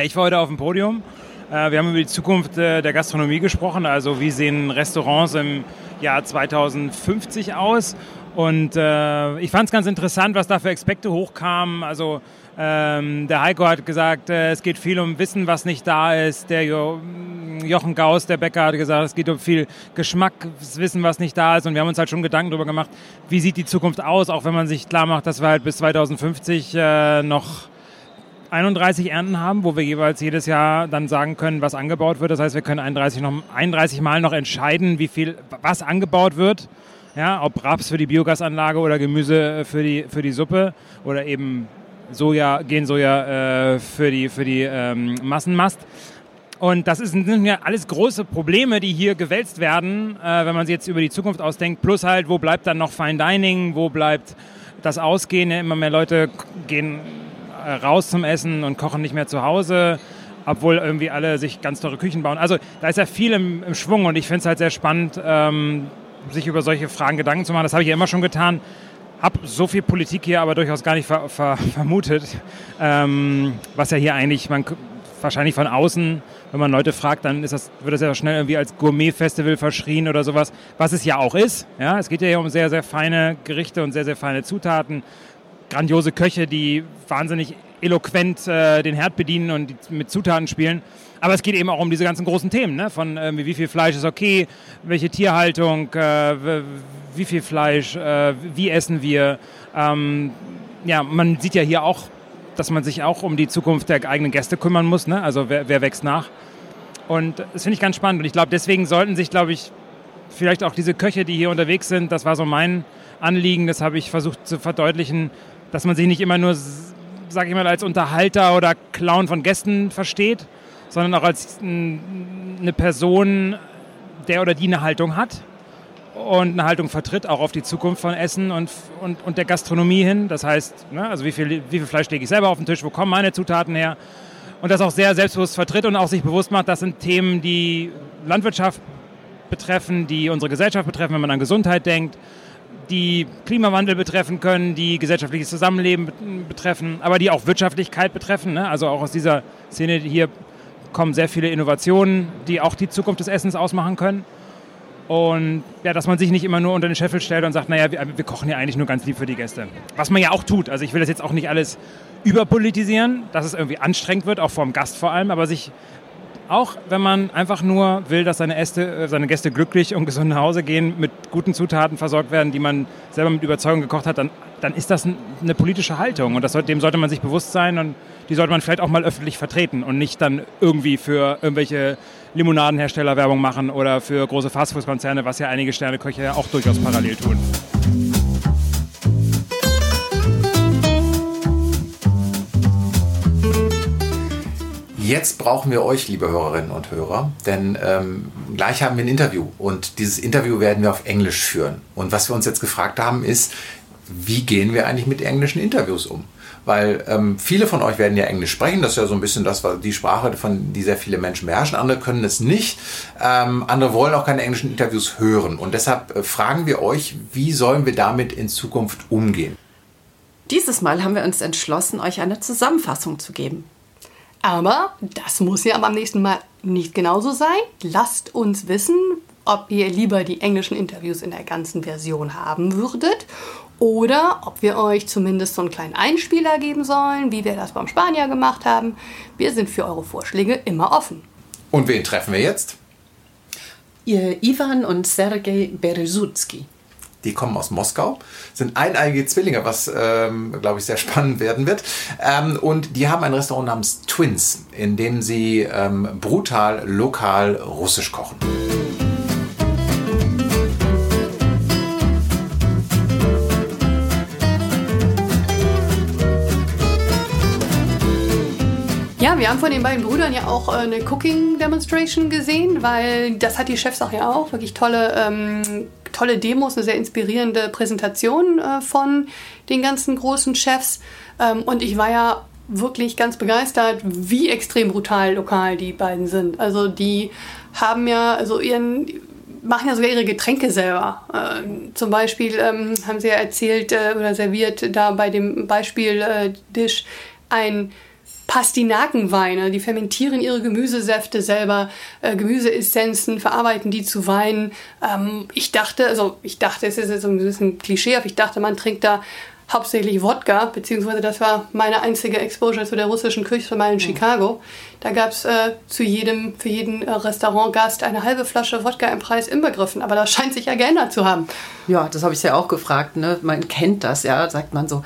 [0.01, 1.03] Ich war heute auf dem Podium.
[1.51, 3.85] Äh, wir haben über die Zukunft äh, der Gastronomie gesprochen.
[3.85, 5.63] Also wie sehen Restaurants im
[6.01, 7.95] Jahr 2050 aus?
[8.35, 11.83] Und äh, ich fand es ganz interessant, was da für Aspekte hochkamen.
[11.83, 12.21] Also
[12.57, 16.49] ähm, der Heiko hat gesagt, äh, es geht viel um Wissen, was nicht da ist.
[16.49, 16.99] Der jo
[17.63, 21.65] Jochen Gauss, der Bäcker, hat gesagt, es geht um viel Geschmackswissen, was nicht da ist.
[21.65, 22.89] Und wir haben uns halt schon Gedanken darüber gemacht,
[23.29, 25.77] wie sieht die Zukunft aus, auch wenn man sich klar macht, dass wir halt bis
[25.77, 27.69] 2050 äh, noch
[28.51, 32.29] 31 Ernten haben, wo wir jeweils jedes Jahr dann sagen können, was angebaut wird.
[32.29, 36.69] Das heißt, wir können 31, noch, 31 Mal noch entscheiden, wie viel, was angebaut wird.
[37.15, 41.67] Ja, ob Raps für die Biogasanlage oder Gemüse für die, für die Suppe oder eben
[42.13, 45.79] Soja, Gensoja äh, für die, für die ähm, Massenmast.
[46.59, 50.73] Und das sind ja alles große Probleme, die hier gewälzt werden, äh, wenn man sich
[50.73, 51.81] jetzt über die Zukunft ausdenkt.
[51.81, 54.35] Plus halt, wo bleibt dann noch Fine Dining, wo bleibt
[54.81, 55.51] das Ausgehen?
[55.51, 56.29] Immer mehr Leute
[56.67, 56.99] gehen
[57.65, 59.99] äh, raus zum Essen und kochen nicht mehr zu Hause,
[60.45, 62.37] obwohl irgendwie alle sich ganz teure Küchen bauen.
[62.37, 65.19] Also da ist ja viel im, im Schwung und ich finde es halt sehr spannend,
[65.21, 65.87] ähm,
[66.29, 67.63] sich über solche Fragen Gedanken zu machen.
[67.63, 68.61] Das habe ich ja immer schon getan
[69.23, 72.23] habe so viel Politik hier aber durchaus gar nicht ver ver vermutet,
[72.79, 74.65] ähm, was ja hier eigentlich, man
[75.21, 78.57] wahrscheinlich von außen, wenn man Leute fragt, dann ist das, wird das ja schnell irgendwie
[78.57, 81.65] als Gourmet-Festival verschrien oder sowas, was es ja auch ist.
[81.79, 85.01] Ja, es geht ja hier um sehr, sehr feine Gerichte und sehr, sehr feine Zutaten,
[85.69, 90.81] grandiose Köche, die wahnsinnig eloquent äh, den Herd bedienen und mit Zutaten spielen.
[91.21, 92.89] Aber es geht eben auch um diese ganzen großen Themen, ne?
[92.89, 94.47] von äh, wie viel Fleisch ist okay,
[94.83, 96.35] welche Tierhaltung, äh,
[97.15, 99.39] wie viel Fleisch, äh, wie essen wir.
[99.75, 100.31] Ähm,
[100.85, 102.03] ja, man sieht ja hier auch,
[102.55, 105.07] dass man sich auch um die Zukunft der eigenen Gäste kümmern muss.
[105.07, 105.21] Ne?
[105.21, 106.29] Also wer, wer wächst nach?
[107.07, 108.21] Und das finde ich ganz spannend.
[108.21, 109.71] Und ich glaube, deswegen sollten sich, glaube ich,
[110.29, 112.85] vielleicht auch diese Köche, die hier unterwegs sind, das war so mein
[113.19, 115.31] Anliegen, das habe ich versucht zu verdeutlichen,
[115.71, 116.55] dass man sich nicht immer nur,
[117.33, 120.45] sage ich mal, als Unterhalter oder Clown von Gästen versteht,
[120.89, 123.55] sondern auch als eine Person,
[124.27, 125.41] der oder die eine Haltung hat
[126.15, 128.69] und eine Haltung vertritt, auch auf die Zukunft von Essen und,
[129.01, 130.27] und, und der Gastronomie hin.
[130.27, 132.83] Das heißt, ne, also wie viel, wie viel Fleisch lege ich selber auf den Tisch,
[132.83, 133.97] wo kommen meine Zutaten her?
[134.61, 137.91] Und das auch sehr selbstbewusst vertritt und auch sich bewusst macht, das sind Themen, die
[138.25, 138.79] Landwirtschaft
[139.49, 142.17] betreffen, die unsere Gesellschaft betreffen, wenn man an Gesundheit denkt,
[142.89, 146.11] die Klimawandel betreffen können, die gesellschaftliches Zusammenleben
[146.47, 148.53] betreffen, aber die auch Wirtschaftlichkeit betreffen.
[148.53, 148.67] Ne?
[148.67, 150.29] Also auch aus dieser Szene hier
[150.91, 154.25] kommen sehr viele Innovationen, die auch die Zukunft des Essens ausmachen können.
[155.07, 157.91] Und ja, dass man sich nicht immer nur unter den Scheffel stellt und sagt, naja,
[157.91, 159.67] wir, wir kochen ja eigentlich nur ganz lieb für die Gäste.
[159.97, 160.69] Was man ja auch tut.
[160.69, 161.77] Also ich will das jetzt auch nicht alles
[162.23, 165.71] überpolitisieren, dass es irgendwie anstrengend wird, auch vor dem Gast vor allem, aber sich
[166.49, 170.29] auch wenn man einfach nur will, dass seine, Äste, äh, seine Gäste glücklich und gesund
[170.29, 174.17] nach Hause gehen, mit guten Zutaten versorgt werden, die man selber mit Überzeugung gekocht hat,
[174.17, 174.29] dann,
[174.61, 176.35] dann ist das eine politische Haltung.
[176.35, 177.95] Und das, dem sollte man sich bewusst sein und
[178.29, 181.97] die sollte man vielleicht auch mal öffentlich vertreten und nicht dann irgendwie für irgendwelche
[182.33, 187.15] Limonadenhersteller Werbung machen oder für große Fastfood-Konzerne, was ja einige Sterneköche ja auch durchaus parallel
[187.15, 187.37] tun.
[195.03, 199.47] Jetzt brauchen wir euch, liebe Hörerinnen und Hörer, denn ähm, gleich haben wir ein Interview
[199.57, 201.81] und dieses Interview werden wir auf Englisch führen.
[201.93, 203.51] Und was wir uns jetzt gefragt haben, ist,
[204.07, 206.23] wie gehen wir eigentlich mit englischen Interviews um?
[206.63, 209.43] Weil ähm, viele von euch werden ja Englisch sprechen, das ist ja so ein bisschen
[209.43, 211.77] das, was die Sprache, von die sehr viele Menschen beherrschen.
[211.77, 212.79] Andere können es nicht.
[213.21, 215.59] Ähm, andere wollen auch keine englischen Interviews hören.
[215.59, 219.57] Und deshalb äh, fragen wir euch, wie sollen wir damit in Zukunft umgehen?
[220.49, 223.65] Dieses Mal haben wir uns entschlossen, euch eine Zusammenfassung zu geben.
[224.43, 227.47] Aber das muss ja beim nächsten Mal nicht genauso sein.
[227.81, 228.97] Lasst uns wissen,
[229.45, 233.25] ob ihr lieber die englischen Interviews in der ganzen Version haben würdet
[233.79, 237.87] oder ob wir euch zumindest so einen kleinen Einspieler geben sollen, wie wir das beim
[237.87, 238.97] Spanier gemacht haben.
[239.37, 241.23] Wir sind für eure Vorschläge immer offen.
[241.71, 242.75] Und wen treffen wir jetzt?
[244.03, 246.65] Ihr Ivan und Sergei Berezutski.
[247.23, 248.19] Die kommen aus Moskau,
[248.53, 251.83] sind eineigige Zwillinge, was, ähm, glaube ich, sehr spannend werden wird.
[252.19, 258.11] Ähm, und die haben ein Restaurant namens Twins, in dem sie ähm, brutal lokal russisch
[258.11, 258.37] kochen.
[269.43, 273.57] Wir haben von den beiden Brüdern ja auch äh, eine Cooking Demonstration gesehen, weil das
[273.59, 274.53] hat die Chefsache ja auch.
[274.53, 279.27] Wirklich tolle, ähm, tolle Demos, eine sehr inspirierende Präsentation äh, von
[279.67, 281.01] den ganzen großen Chefs.
[281.41, 286.61] Ähm, und ich war ja wirklich ganz begeistert, wie extrem brutal lokal die beiden sind.
[286.61, 287.29] Also die
[287.73, 289.07] haben ja also ihren
[289.61, 291.23] machen ja sogar ihre Getränke selber.
[291.33, 297.01] Äh, zum Beispiel ähm, haben sie ja erzählt äh, oder serviert da bei dem Beispiel-Dish
[297.01, 297.91] äh, ein
[298.47, 299.71] Pastinakenweine.
[299.71, 301.89] Die fermentieren ihre Gemüsesäfte selber,
[302.21, 304.71] äh, Gemüseessenzen, verarbeiten die zu Wein.
[305.01, 308.59] Ähm, ich dachte, also ich dachte, es ist jetzt so ein bisschen klischeehaft, ich dachte,
[308.59, 309.21] man trinkt da
[309.71, 313.99] hauptsächlich Wodka, beziehungsweise das war meine einzige Exposure zu der russischen Küche mal in mhm.
[313.99, 314.61] Chicago.
[314.99, 319.19] Da gab es äh, zu jedem, für jeden äh, Restaurantgast eine halbe Flasche Wodka im
[319.19, 320.01] Preis inbegriffen.
[320.01, 321.47] Aber das scheint sich ja geändert zu haben.
[321.87, 323.17] Ja, das habe ich ja auch gefragt.
[323.17, 323.39] Ne?
[323.41, 325.03] Man kennt das, ja, sagt man so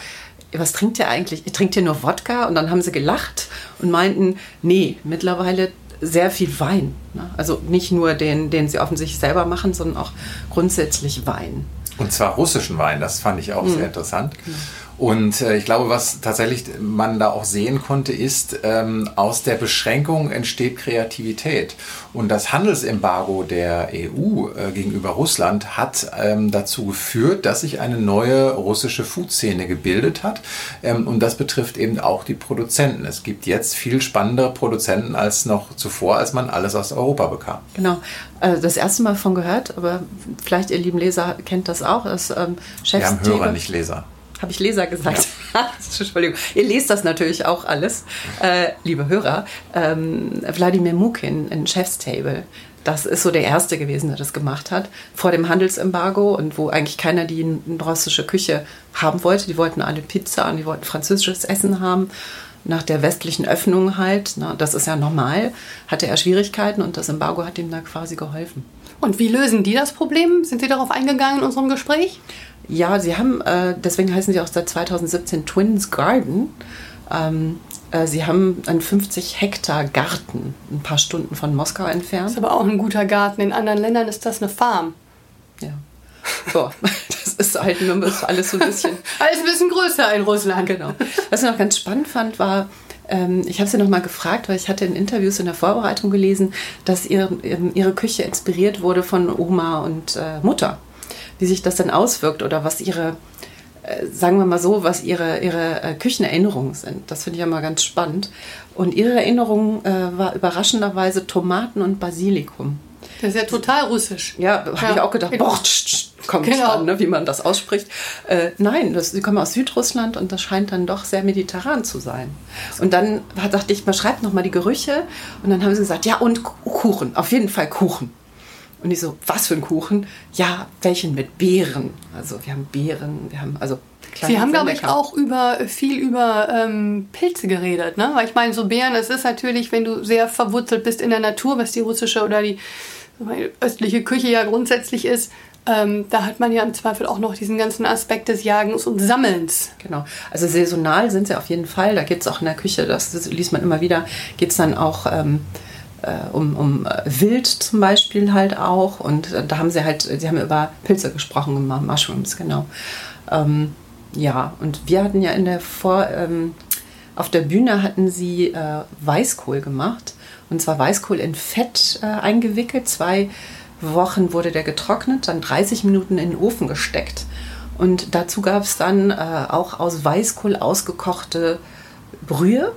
[0.53, 1.45] was trinkt ihr eigentlich?
[1.45, 2.45] Ihr trinkt ihr nur Wodka?
[2.45, 3.47] Und dann haben sie gelacht
[3.79, 6.95] und meinten, nee, mittlerweile sehr viel Wein.
[7.13, 7.29] Ne?
[7.37, 10.11] Also nicht nur den, den sie offensichtlich selber machen, sondern auch
[10.49, 11.65] grundsätzlich Wein.
[11.97, 13.73] Und zwar russischen Wein, das fand ich auch mhm.
[13.73, 14.35] sehr interessant.
[14.45, 14.57] Genau.
[14.97, 19.53] Und äh, ich glaube, was tatsächlich man da auch sehen konnte, ist, ähm, aus der
[19.53, 21.75] Beschränkung entsteht Kreativität.
[22.13, 27.97] Und das Handelsembargo der EU äh, gegenüber Russland hat ähm, dazu geführt, dass sich eine
[27.97, 30.41] neue russische Foodszene gebildet hat.
[30.81, 33.05] Ähm, und das betrifft eben auch die Produzenten.
[33.05, 37.59] Es gibt jetzt viel spannendere Produzenten als noch zuvor, als man alles aus Europa bekam.
[37.75, 37.97] Genau.
[38.39, 40.01] Also das erste Mal von gehört, aber
[40.43, 42.05] vielleicht ihr lieben Leser kennt das auch.
[42.05, 44.05] Das ähm, Wir haben Hörer, nicht Leser.
[44.41, 45.27] Habe ich Leser gesagt?
[45.53, 45.71] Ja.
[45.99, 46.37] Entschuldigung.
[46.55, 48.03] Ihr lest das natürlich auch alles,
[48.41, 49.45] äh, liebe Hörer.
[49.73, 52.43] Ähm, Wladimir Mukin in Chef's Table.
[52.83, 56.69] Das ist so der Erste gewesen, der das gemacht hat, vor dem Handelsembargo und wo
[56.69, 57.45] eigentlich keiner die
[57.81, 59.47] russische Küche haben wollte.
[59.47, 62.09] Die wollten alle Pizza und die wollten französisches Essen haben.
[62.63, 65.51] Nach der westlichen Öffnung halt, na, das ist ja normal,
[65.87, 68.63] hatte er Schwierigkeiten und das Embargo hat ihm da quasi geholfen.
[68.99, 70.43] Und wie lösen die das Problem?
[70.43, 72.19] Sind Sie darauf eingegangen in unserem Gespräch?
[72.67, 76.53] Ja, sie haben, äh, deswegen heißen sie auch seit 2017 Twins Garden.
[77.09, 77.59] Ähm,
[77.91, 82.25] äh, sie haben einen 50 Hektar Garten, ein paar Stunden von Moskau entfernt.
[82.25, 83.41] Das ist aber auch ein guter Garten.
[83.41, 84.93] In anderen Ländern ist das eine Farm.
[85.61, 85.69] Ja.
[86.51, 86.73] Boah,
[87.07, 88.97] das ist halt nur alles so ein bisschen.
[89.19, 90.67] alles ein bisschen größer in Russland.
[90.67, 90.93] Genau.
[91.29, 92.69] Was ich noch ganz spannend fand, war,
[93.45, 96.53] ich habe sie noch mal gefragt, weil ich hatte in Interviews in der Vorbereitung gelesen,
[96.83, 97.29] dass ihre,
[97.73, 100.79] ihre Küche inspiriert wurde von Oma und äh, Mutter
[101.39, 103.17] wie sich das dann auswirkt oder was ihre,
[103.83, 107.09] äh, sagen wir mal so, was ihre, ihre äh, Küchenerinnerungen sind.
[107.11, 108.31] Das finde ich ja mal ganz spannend.
[108.75, 112.79] Und ihre Erinnerung äh, war überraschenderweise Tomaten und Basilikum.
[113.21, 114.35] Das ist ja total russisch.
[114.37, 114.91] Ja, habe ja.
[114.93, 115.59] ich auch gedacht, boah,
[116.27, 116.71] kommt genau.
[116.71, 117.87] an, ne, wie man das ausspricht.
[118.27, 121.99] Äh, nein, das, sie kommen aus Südrussland und das scheint dann doch sehr mediterran zu
[121.99, 122.29] sein.
[122.79, 125.03] Und dann dachte ich, man schreibt nochmal die Gerüche
[125.43, 128.11] und dann haben sie gesagt, ja und Kuchen, auf jeden Fall Kuchen.
[128.83, 130.05] Und ich so, was für ein Kuchen?
[130.33, 131.93] Ja, welchen mit Beeren?
[132.15, 133.79] Also wir haben Beeren, wir haben also
[134.25, 138.11] Sie haben, glaube ich, auch über viel über ähm, Pilze geredet, ne?
[138.15, 141.19] Weil ich meine, so Beeren, es ist natürlich, wenn du sehr verwurzelt bist in der
[141.19, 142.57] Natur, was die russische oder die
[143.59, 145.31] östliche Küche ja grundsätzlich ist,
[145.65, 148.99] ähm, da hat man ja im Zweifel auch noch diesen ganzen Aspekt des Jagens und
[148.99, 149.71] Sammelns.
[149.79, 150.05] Genau.
[150.31, 151.95] Also saisonal sind sie auf jeden Fall.
[151.95, 154.05] Da gibt es auch in der Küche, das, das liest man immer wieder,
[154.37, 155.05] geht es dann auch.
[155.11, 155.41] Ähm,
[156.03, 158.99] äh, um, um äh, Wild zum Beispiel halt auch.
[158.99, 162.65] Und äh, da haben sie halt, sie haben über Pilze gesprochen, Mushrooms, genau.
[163.31, 163.73] Ähm,
[164.13, 166.53] ja, und wir hatten ja in der Vor, ähm,
[167.15, 170.13] auf der Bühne hatten sie äh, Weißkohl gemacht.
[170.49, 172.87] Und zwar Weißkohl in Fett äh, eingewickelt.
[172.87, 173.29] Zwei
[173.81, 177.25] Wochen wurde der getrocknet, dann 30 Minuten in den Ofen gesteckt.
[177.77, 181.59] Und dazu gab es dann äh, auch aus Weißkohl ausgekochte
[182.25, 182.71] Brühe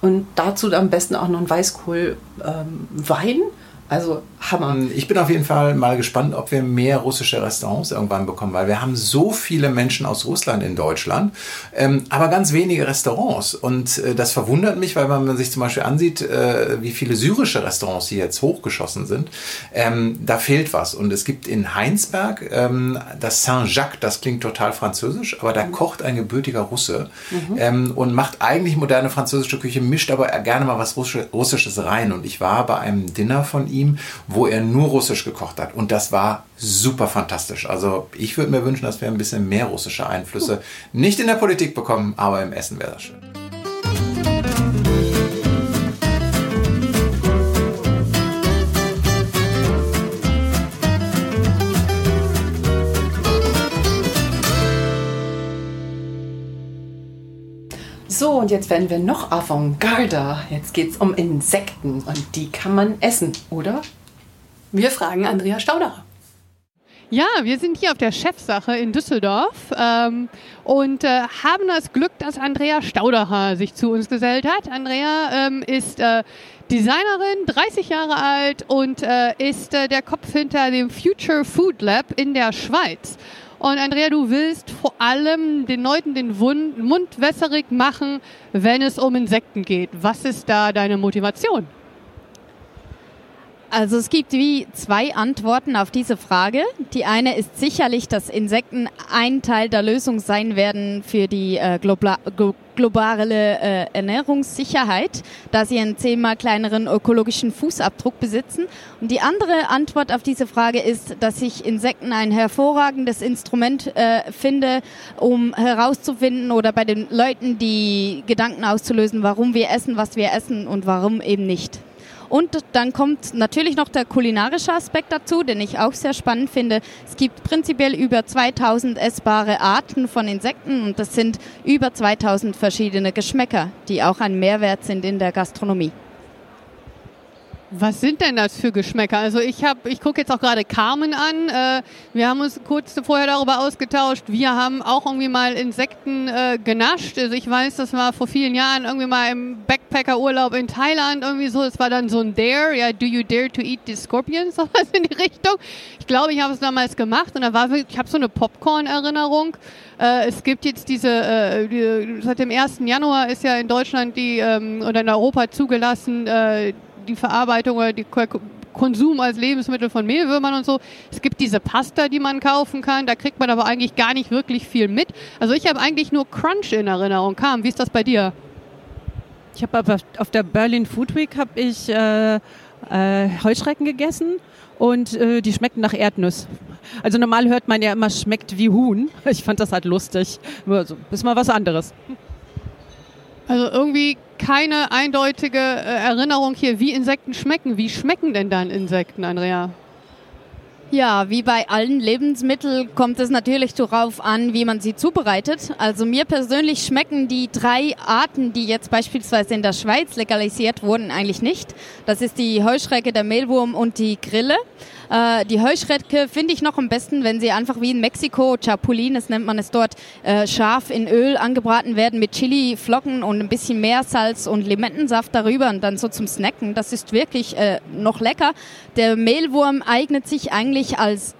[0.00, 2.16] und dazu am besten auch noch ein Weißkohlwein.
[2.42, 3.42] Ähm,
[3.88, 4.74] also Hammer.
[4.74, 8.52] Ähm, ich bin auf jeden Fall mal gespannt, ob wir mehr russische Restaurants irgendwann bekommen,
[8.52, 11.34] weil wir haben so viele Menschen aus Russland in Deutschland,
[11.74, 13.54] ähm, aber ganz wenige Restaurants.
[13.54, 17.16] Und äh, das verwundert mich, weil wenn man sich zum Beispiel ansieht, äh, wie viele
[17.16, 19.28] syrische Restaurants hier jetzt hochgeschossen sind,
[19.74, 20.94] ähm, da fehlt was.
[20.94, 25.72] Und es gibt in Heinsberg ähm, das Saint-Jacques, das klingt total französisch, aber da mhm.
[25.72, 27.56] kocht ein gebürtiger Russe mhm.
[27.58, 32.12] ähm, und macht eigentlich moderne französische Küche, mischt aber gerne mal was Russisches rein.
[32.12, 33.98] Und ich war bei einem Dinner von ihm
[34.32, 35.74] wo er nur Russisch gekocht hat.
[35.74, 37.68] Und das war super fantastisch.
[37.68, 40.62] Also ich würde mir wünschen, dass wir ein bisschen mehr russische Einflüsse
[40.92, 43.16] nicht in der Politik bekommen, aber im Essen wäre das schön.
[58.06, 60.40] So, und jetzt werden wir noch Avantgarde.
[60.50, 63.80] Jetzt geht es um Insekten und die kann man essen, oder?
[64.72, 66.04] Wir fragen Andrea Staudacher.
[67.12, 70.28] Ja, wir sind hier auf der Chefsache in Düsseldorf ähm,
[70.62, 74.70] und äh, haben das Glück, dass Andrea Staudacher sich zu uns gesellt hat.
[74.70, 76.22] Andrea ähm, ist äh,
[76.70, 82.06] Designerin, 30 Jahre alt und äh, ist äh, der Kopf hinter dem Future Food Lab
[82.14, 83.18] in der Schweiz.
[83.58, 88.20] Und Andrea, du willst vor allem den Leuten den Mund wässerig machen,
[88.52, 89.90] wenn es um Insekten geht.
[90.00, 91.66] Was ist da deine Motivation?
[93.72, 96.62] Also es gibt wie zwei Antworten auf diese Frage.
[96.92, 101.78] Die eine ist sicherlich, dass Insekten ein Teil der Lösung sein werden für die äh,
[101.80, 102.18] globa
[102.74, 108.66] globale äh, Ernährungssicherheit, da sie einen zehnmal kleineren ökologischen Fußabdruck besitzen.
[109.00, 114.32] Und die andere Antwort auf diese Frage ist, dass ich Insekten ein hervorragendes Instrument äh,
[114.32, 114.80] finde,
[115.18, 120.66] um herauszufinden oder bei den Leuten die Gedanken auszulösen, warum wir essen, was wir essen
[120.66, 121.80] und warum eben nicht.
[122.30, 126.80] Und dann kommt natürlich noch der kulinarische Aspekt dazu, den ich auch sehr spannend finde.
[127.06, 133.10] Es gibt prinzipiell über 2000 essbare Arten von Insekten und das sind über 2000 verschiedene
[133.10, 135.90] Geschmäcker, die auch ein Mehrwert sind in der Gastronomie.
[137.72, 139.18] Was sind denn das für Geschmäcker?
[139.18, 141.48] Also ich habe, ich gucke jetzt auch gerade Carmen an.
[141.48, 144.24] Äh, wir haben uns kurz vorher darüber ausgetauscht.
[144.26, 147.16] Wir haben auch irgendwie mal Insekten äh, genascht.
[147.16, 151.46] Also ich weiß, das war vor vielen Jahren irgendwie mal im Backpacker-Urlaub in Thailand irgendwie
[151.46, 151.62] so.
[151.62, 154.56] Es war dann so ein Dare, ja, do you dare to eat the scorpions?
[154.56, 155.54] Sowas in die Richtung.
[156.00, 159.56] Ich glaube, ich habe es damals gemacht und da war ich habe so eine Popcorn-Erinnerung.
[160.00, 162.80] Äh, es gibt jetzt diese, die, seit dem 1.
[162.84, 166.26] Januar ist ja in Deutschland die ähm, oder in Europa zugelassen,
[167.06, 168.06] die Verarbeitung oder die
[168.72, 170.78] Konsum als Lebensmittel von Mehlwürmern und so.
[171.10, 174.30] Es gibt diese Pasta, die man kaufen kann, da kriegt man aber eigentlich gar nicht
[174.30, 175.08] wirklich viel mit.
[175.38, 177.34] Also ich habe eigentlich nur Crunch in Erinnerung.
[177.36, 178.32] Kam, wie ist das bei dir?
[179.54, 184.36] Ich habe aber auf der Berlin Food Week habe ich äh, äh, Heuschrecken gegessen
[184.78, 186.46] und äh, die schmeckten nach Erdnuss.
[187.02, 189.10] Also normal hört man ja immer, schmeckt wie Huhn.
[189.26, 190.38] Ich fand das halt lustig.
[191.10, 191.92] Ist mal was anderes.
[193.50, 197.76] Also irgendwie keine eindeutige äh, Erinnerung hier, wie Insekten schmecken.
[197.76, 199.70] Wie schmecken denn dann Insekten, Andrea?
[200.92, 205.72] Ja, wie bei allen Lebensmitteln kommt es natürlich darauf an, wie man sie zubereitet.
[205.78, 211.10] Also mir persönlich schmecken die drei Arten, die jetzt beispielsweise in der Schweiz legalisiert wurden,
[211.10, 211.74] eigentlich nicht.
[212.06, 214.54] Das ist die Heuschrecke, der Mehlwurm und die Grille.
[215.10, 219.14] Äh, die Heuschrecke finde ich noch am besten, wenn sie einfach wie in Mexiko, Chapulin,
[219.14, 223.48] das nennt man es dort, äh, scharf in Öl angebraten werden mit Chili-Flocken und ein
[223.48, 226.74] bisschen Meersalz und Limettensaft darüber und dann so zum Snacken.
[226.74, 228.52] Das ist wirklich äh, noch lecker.
[228.96, 231.34] Der Mehlwurm eignet sich eigentlich als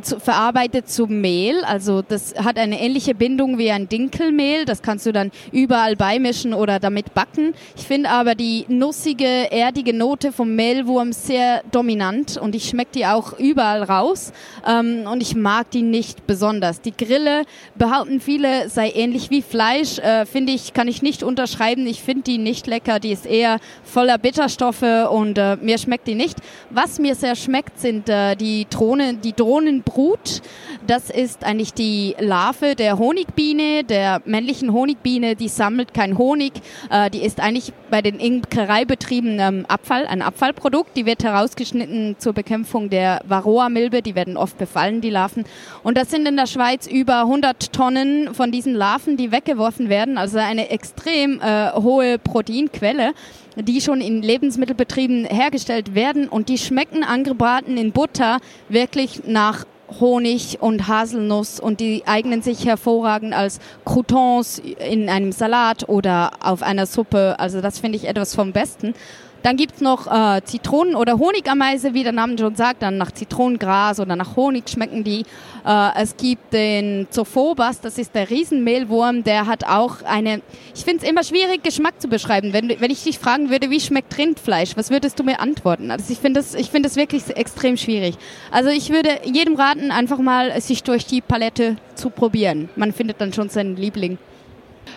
[0.00, 1.62] zu, verarbeitet zu Mehl.
[1.64, 4.64] Also das hat eine ähnliche Bindung wie ein Dinkelmehl.
[4.64, 7.54] Das kannst du dann überall beimischen oder damit backen.
[7.76, 13.06] Ich finde aber die nussige, erdige Note vom Mehlwurm sehr dominant und ich schmecke die
[13.06, 14.32] auch überall raus.
[14.66, 16.80] Ähm, und ich mag die nicht besonders.
[16.80, 19.98] Die Grille behaupten viele sei ähnlich wie Fleisch.
[19.98, 21.86] Äh, finde ich, kann ich nicht unterschreiben.
[21.86, 23.00] Ich finde die nicht lecker.
[23.00, 26.38] Die ist eher voller Bitterstoffe und äh, mir schmeckt die nicht.
[26.70, 30.40] Was mir sehr schmeckt, sind äh, die Drohnen, die Drohnen Brut.
[30.86, 36.52] Das ist eigentlich die Larve der Honigbiene, der männlichen Honigbiene, die sammelt kein Honig.
[36.90, 40.96] Äh, die ist eigentlich bei den Imkereibetrieben ähm, Abfall, ein Abfallprodukt.
[40.96, 44.02] Die wird herausgeschnitten zur Bekämpfung der Varroa-Milbe.
[44.02, 45.44] Die werden oft befallen, die Larven.
[45.82, 50.18] Und das sind in der Schweiz über 100 Tonnen von diesen Larven, die weggeworfen werden.
[50.18, 53.12] Also eine extrem äh, hohe Proteinquelle
[53.56, 59.66] die schon in Lebensmittelbetrieben hergestellt werden und die schmecken angebraten in Butter wirklich nach
[60.00, 66.62] Honig und Haselnuss und die eignen sich hervorragend als Croutons in einem Salat oder auf
[66.62, 67.36] einer Suppe.
[67.38, 68.94] Also das finde ich etwas vom Besten.
[69.42, 73.98] Dann gibt's noch äh, Zitronen- oder Honigameise, wie der Name schon sagt, dann nach Zitronengras
[73.98, 75.24] oder nach Honig schmecken die.
[75.66, 80.42] Äh, es gibt den Zophobas, das ist der Riesenmehlwurm, der hat auch eine,
[80.74, 82.52] ich finde es immer schwierig, Geschmack zu beschreiben.
[82.52, 85.90] Wenn, wenn ich dich fragen würde, wie schmeckt Rindfleisch, was würdest du mir antworten?
[85.90, 88.16] Also ich finde das, ich finde das wirklich extrem schwierig.
[88.50, 92.68] Also ich würde jedem raten, einfach mal sich durch die Palette zu probieren.
[92.76, 94.18] Man findet dann schon seinen Liebling.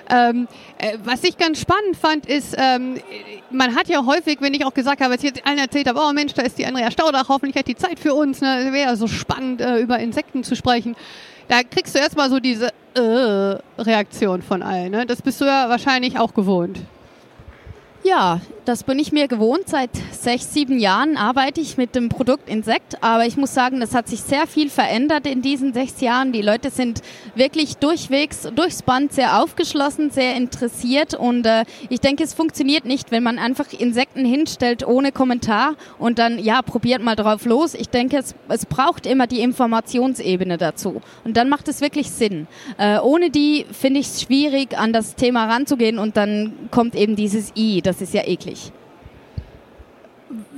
[0.09, 2.95] Ähm, äh, was ich ganz spannend fand, ist, ähm,
[3.51, 5.99] man hat ja häufig, wenn ich auch gesagt habe, als ich jetzt allen erzählt habe,
[5.99, 8.69] oh Mensch, da ist die Andrea Staudach, hoffentlich hat die Zeit für uns, ne?
[8.71, 10.95] wäre ja so spannend, äh, über Insekten zu sprechen.
[11.47, 14.91] Da kriegst du erstmal so diese äh, Reaktion von allen.
[14.91, 15.05] Ne?
[15.05, 16.79] Das bist du ja wahrscheinlich auch gewohnt.
[18.03, 19.67] Ja, das bin ich mir gewohnt.
[19.67, 23.01] Seit sechs, sieben Jahren arbeite ich mit dem Produkt Insekt.
[23.03, 26.31] Aber ich muss sagen, das hat sich sehr viel verändert in diesen sechs Jahren.
[26.31, 27.01] Die Leute sind
[27.35, 31.13] wirklich durchwegs, durchs Band sehr aufgeschlossen, sehr interessiert.
[31.13, 36.17] Und äh, ich denke, es funktioniert nicht, wenn man einfach Insekten hinstellt ohne Kommentar und
[36.17, 37.75] dann, ja, probiert mal drauf los.
[37.75, 41.01] Ich denke, es, es braucht immer die Informationsebene dazu.
[41.23, 42.47] Und dann macht es wirklich Sinn.
[42.77, 45.99] Äh, ohne die finde ich es schwierig, an das Thema ranzugehen.
[45.99, 47.81] Und dann kommt eben dieses I.
[47.81, 48.54] Das ist ja eklig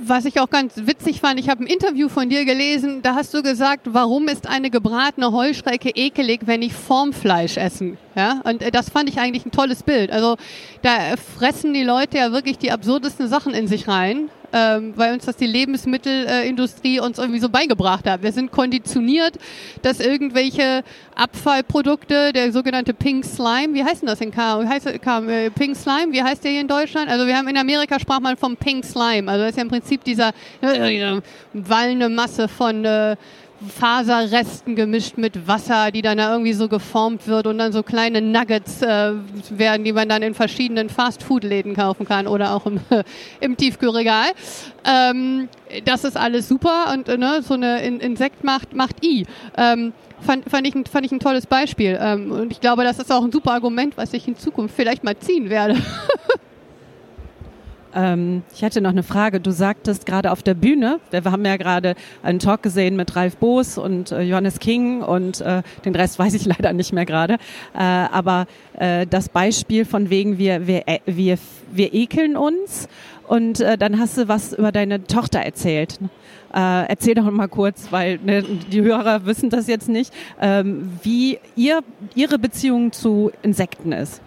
[0.02, 3.34] was ich auch ganz witzig fand, ich habe ein Interview von dir gelesen, da hast
[3.34, 7.98] du gesagt, warum ist eine gebratene Heuschrecke ekelig, wenn ich Formfleisch essen?
[8.14, 10.10] Ja, und äh, das fand ich eigentlich ein tolles Bild.
[10.10, 10.36] Also
[10.82, 15.26] da fressen die Leute ja wirklich die absurdesten Sachen in sich rein ähm, weil uns
[15.26, 18.22] das die Lebensmittelindustrie uns irgendwie so beigebracht hat.
[18.22, 19.38] Wir sind konditioniert,
[19.82, 20.82] dass irgendwelche
[21.14, 24.62] Abfallprodukte, der sogenannte Pink Slime, wie heißt denn das in K?
[24.62, 27.10] Wie heißt, äh, Pink Slime, wie heißt der hier in Deutschland?
[27.10, 29.30] Also wir haben in Amerika sprach man vom Pink Slime.
[29.30, 30.30] Also das ist ja im Prinzip dieser
[30.60, 31.20] äh,
[31.52, 33.16] wallende Masse von äh,
[33.66, 38.20] Faserresten gemischt mit Wasser, die dann da irgendwie so geformt wird und dann so kleine
[38.20, 39.14] Nuggets äh,
[39.50, 42.80] werden, die man dann in verschiedenen Fast-Food-Läden kaufen kann oder auch im,
[43.40, 44.28] im Tiefkühlregal.
[44.84, 45.48] Ähm,
[45.84, 49.26] das ist alles super und äh, ne, so eine in Insekt macht, macht I.
[49.56, 51.98] Ähm, fand, fand, ich, fand ich ein tolles Beispiel.
[52.00, 55.02] Ähm, und ich glaube, das ist auch ein super Argument, was ich in Zukunft vielleicht
[55.02, 55.76] mal ziehen werde.
[57.98, 59.40] Ähm, ich hätte noch eine Frage.
[59.40, 63.36] Du sagtest gerade auf der Bühne, wir haben ja gerade einen Talk gesehen mit Ralf
[63.38, 67.34] Boos und äh, Johannes King und äh, den Rest weiß ich leider nicht mehr gerade.
[67.74, 68.46] Äh, aber
[68.78, 71.38] äh, das Beispiel von wegen wir, wir, äh, wir,
[71.72, 72.88] wir ekeln uns
[73.26, 75.98] und äh, dann hast du was über deine Tochter erzählt.
[76.54, 81.40] Äh, erzähl doch mal kurz, weil ne, die Hörer wissen das jetzt nicht, ähm, wie
[81.56, 81.80] ihr,
[82.14, 84.22] ihre Beziehung zu Insekten ist.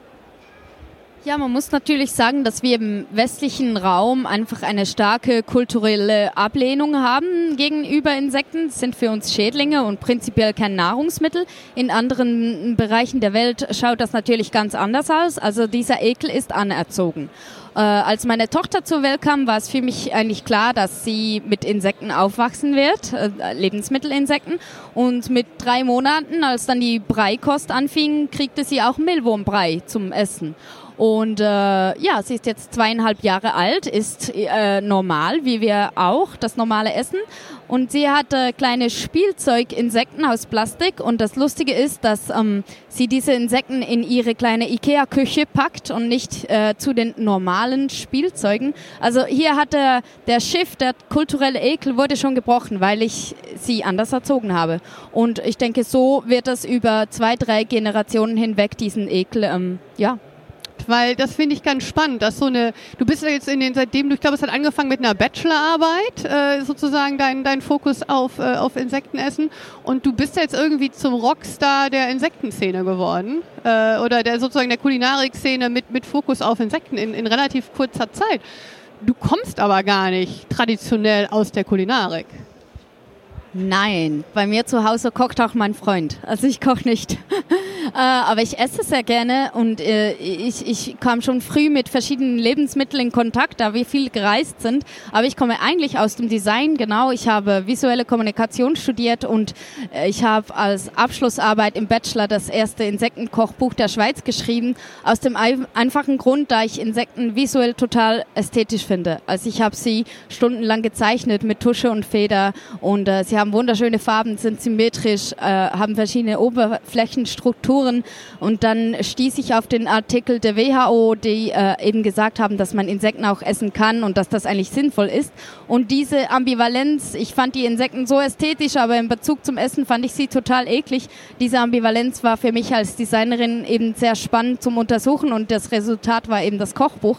[1.23, 6.95] Ja, man muss natürlich sagen, dass wir im westlichen Raum einfach eine starke kulturelle Ablehnung
[6.95, 8.69] haben gegenüber Insekten.
[8.69, 11.45] Das sind für uns Schädlinge und prinzipiell kein Nahrungsmittel.
[11.75, 15.37] In anderen Bereichen der Welt schaut das natürlich ganz anders aus.
[15.37, 17.29] Also dieser Ekel ist anerzogen.
[17.75, 21.41] Äh, als meine Tochter zur Welt kam, war es für mich eigentlich klar, dass sie
[21.45, 24.59] mit Insekten aufwachsen wird, äh, Lebensmittelinsekten.
[24.93, 30.55] Und mit drei Monaten, als dann die Breikost anfing, kriegte sie auch Mehlwurmbrei zum Essen.
[31.01, 36.35] Und äh, ja, sie ist jetzt zweieinhalb Jahre alt, ist äh, normal, wie wir auch,
[36.35, 37.17] das normale Essen.
[37.67, 40.99] Und sie hat äh, kleine Spielzeuginsekten aus Plastik.
[40.99, 46.07] Und das Lustige ist, dass ähm, sie diese Insekten in ihre kleine Ikea-Küche packt und
[46.07, 48.75] nicht äh, zu den normalen Spielzeugen.
[48.99, 53.83] Also hier hat der, der Schiff, der kulturelle Ekel wurde schon gebrochen, weil ich sie
[53.83, 54.81] anders erzogen habe.
[55.11, 60.19] Und ich denke, so wird das über zwei, drei Generationen hinweg diesen Ekel ähm, ja,
[60.87, 63.73] weil das finde ich ganz spannend, dass so eine, du bist ja jetzt in den,
[63.73, 68.01] seitdem du, ich glaube, es hat angefangen mit einer Bachelorarbeit, äh, sozusagen dein, dein Fokus
[68.07, 69.49] auf, äh, auf Insektenessen
[69.83, 74.77] und du bist jetzt irgendwie zum Rockstar der Insektenszene geworden äh, oder der sozusagen der
[74.77, 78.41] Kulinarikszene mit, mit Fokus auf Insekten in, in relativ kurzer Zeit.
[79.01, 82.27] Du kommst aber gar nicht traditionell aus der Kulinarik.
[83.53, 86.17] Nein, bei mir zu Hause kocht auch mein Freund.
[86.25, 87.13] Also ich koche nicht.
[87.93, 92.37] äh, aber ich esse sehr gerne und äh, ich, ich kam schon früh mit verschiedenen
[92.37, 94.85] Lebensmitteln in Kontakt, da wir viel gereist sind.
[95.11, 97.11] Aber ich komme eigentlich aus dem Design, genau.
[97.11, 99.53] Ich habe visuelle Kommunikation studiert und
[99.93, 104.75] äh, ich habe als Abschlussarbeit im Bachelor das erste Insektenkochbuch der Schweiz geschrieben.
[105.03, 109.21] Aus dem einfachen Grund, da ich Insekten visuell total ästhetisch finde.
[109.25, 114.37] Also ich habe sie stundenlang gezeichnet mit Tusche und Feder und sie haben wunderschöne Farben,
[114.37, 118.03] sind symmetrisch, äh, haben verschiedene Oberflächenstrukturen
[118.39, 122.73] und dann stieß ich auf den Artikel der WHO, die äh, eben gesagt haben, dass
[122.73, 125.33] man Insekten auch essen kann und dass das eigentlich sinnvoll ist.
[125.67, 130.05] Und diese Ambivalenz, ich fand die Insekten so ästhetisch, aber in Bezug zum Essen fand
[130.05, 131.09] ich sie total eklig.
[131.39, 136.29] Diese Ambivalenz war für mich als Designerin eben sehr spannend zum Untersuchen und das Resultat
[136.29, 137.17] war eben das Kochbuch.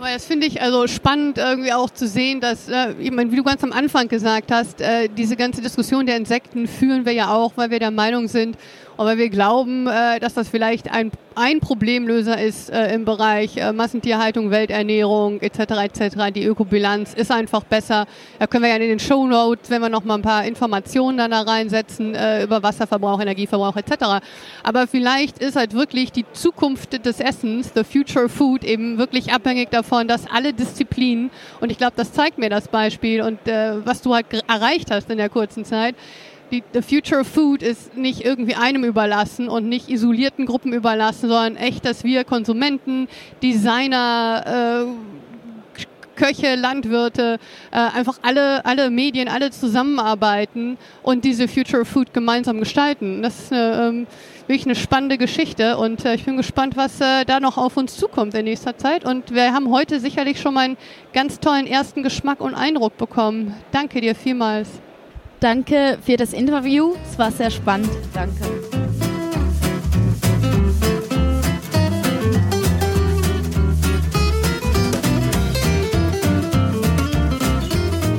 [0.00, 3.62] Aber das finde ich also spannend irgendwie auch zu sehen, dass, äh, wie du ganz
[3.62, 7.70] am Anfang gesagt hast, äh, diese ganze Diskussion der Insekten führen wir ja auch, weil
[7.70, 8.56] wir der Meinung sind,
[9.00, 13.72] aber wir glauben, äh, dass das vielleicht ein, ein Problemlöser ist äh, im Bereich äh,
[13.72, 15.58] Massentierhaltung, Welternährung etc.
[15.84, 16.16] etc.
[16.34, 18.04] Die Ökobilanz ist einfach besser.
[18.38, 21.16] Da können wir ja in den Show Notes, wenn wir noch mal ein paar Informationen
[21.16, 24.22] dann da reinsetzen über Wasserverbrauch, Energieverbrauch etc.
[24.62, 29.70] Aber vielleicht ist halt wirklich die Zukunft des Essens, the future food, eben wirklich abhängig
[29.70, 31.30] davon, dass alle Disziplinen
[31.60, 35.16] und ich glaube, das zeigt mir das Beispiel und was du halt erreicht hast in
[35.16, 35.94] der kurzen Zeit
[36.50, 41.28] die, the future of food ist nicht irgendwie einem überlassen und nicht isolierten Gruppen überlassen,
[41.28, 43.08] sondern echt, dass wir Konsumenten,
[43.42, 45.20] Designer, äh,
[46.20, 47.38] Köche, Landwirte,
[47.70, 53.22] äh, einfach alle, alle Medien, alle zusammenarbeiten und diese Future of Food gemeinsam gestalten.
[53.22, 54.06] Das ist eine, ähm,
[54.46, 57.96] wirklich eine spannende Geschichte und äh, ich bin gespannt, was äh, da noch auf uns
[57.96, 59.06] zukommt in nächster Zeit.
[59.06, 60.76] Und wir haben heute sicherlich schon mal einen
[61.14, 63.54] ganz tollen ersten Geschmack und Eindruck bekommen.
[63.72, 64.68] Danke dir vielmals.
[65.40, 66.96] Danke für das Interview.
[67.10, 67.88] Es war sehr spannend.
[68.12, 68.34] Danke.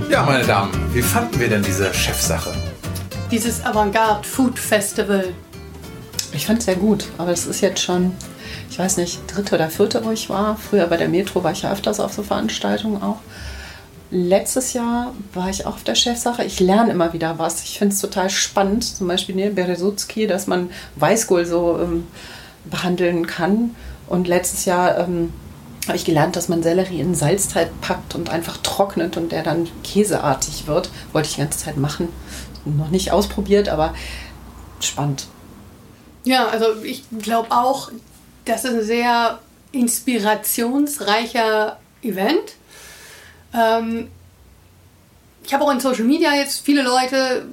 [0.09, 2.51] Ja, meine Damen, wie fanden wir denn diese Chefsache?
[3.29, 5.25] Dieses Avantgarde Food Festival.
[6.33, 8.13] Ich fand es sehr gut, aber es ist jetzt schon,
[8.71, 10.57] ich weiß nicht, dritte oder vierte, wo ich war.
[10.57, 13.19] Früher bei der Metro war ich ja öfters auf so Veranstaltungen auch.
[14.13, 16.43] Letztes Jahr war ich auch auf der Chefsache.
[16.43, 17.63] Ich lerne immer wieder was.
[17.63, 22.07] Ich finde es total spannend, zum Beispiel ne, Beresutski, dass man Weißkohl so ähm,
[22.65, 23.73] behandeln kann.
[24.07, 25.31] Und letztes Jahr ähm,
[25.87, 29.69] habe ich gelernt, dass man Sellerie in Salzteig packt und einfach trocknet und der dann
[29.81, 30.89] käseartig wird.
[31.13, 32.09] Wollte ich die ganze Zeit machen.
[32.65, 33.93] Noch nicht ausprobiert, aber
[34.81, 35.27] spannend.
[36.25, 37.89] Ja, also ich glaube auch,
[38.43, 39.39] das ist ein sehr
[39.71, 42.55] inspirationsreicher Event
[43.53, 44.07] ähm,
[45.43, 47.45] ich habe auch in Social Media jetzt viele Leute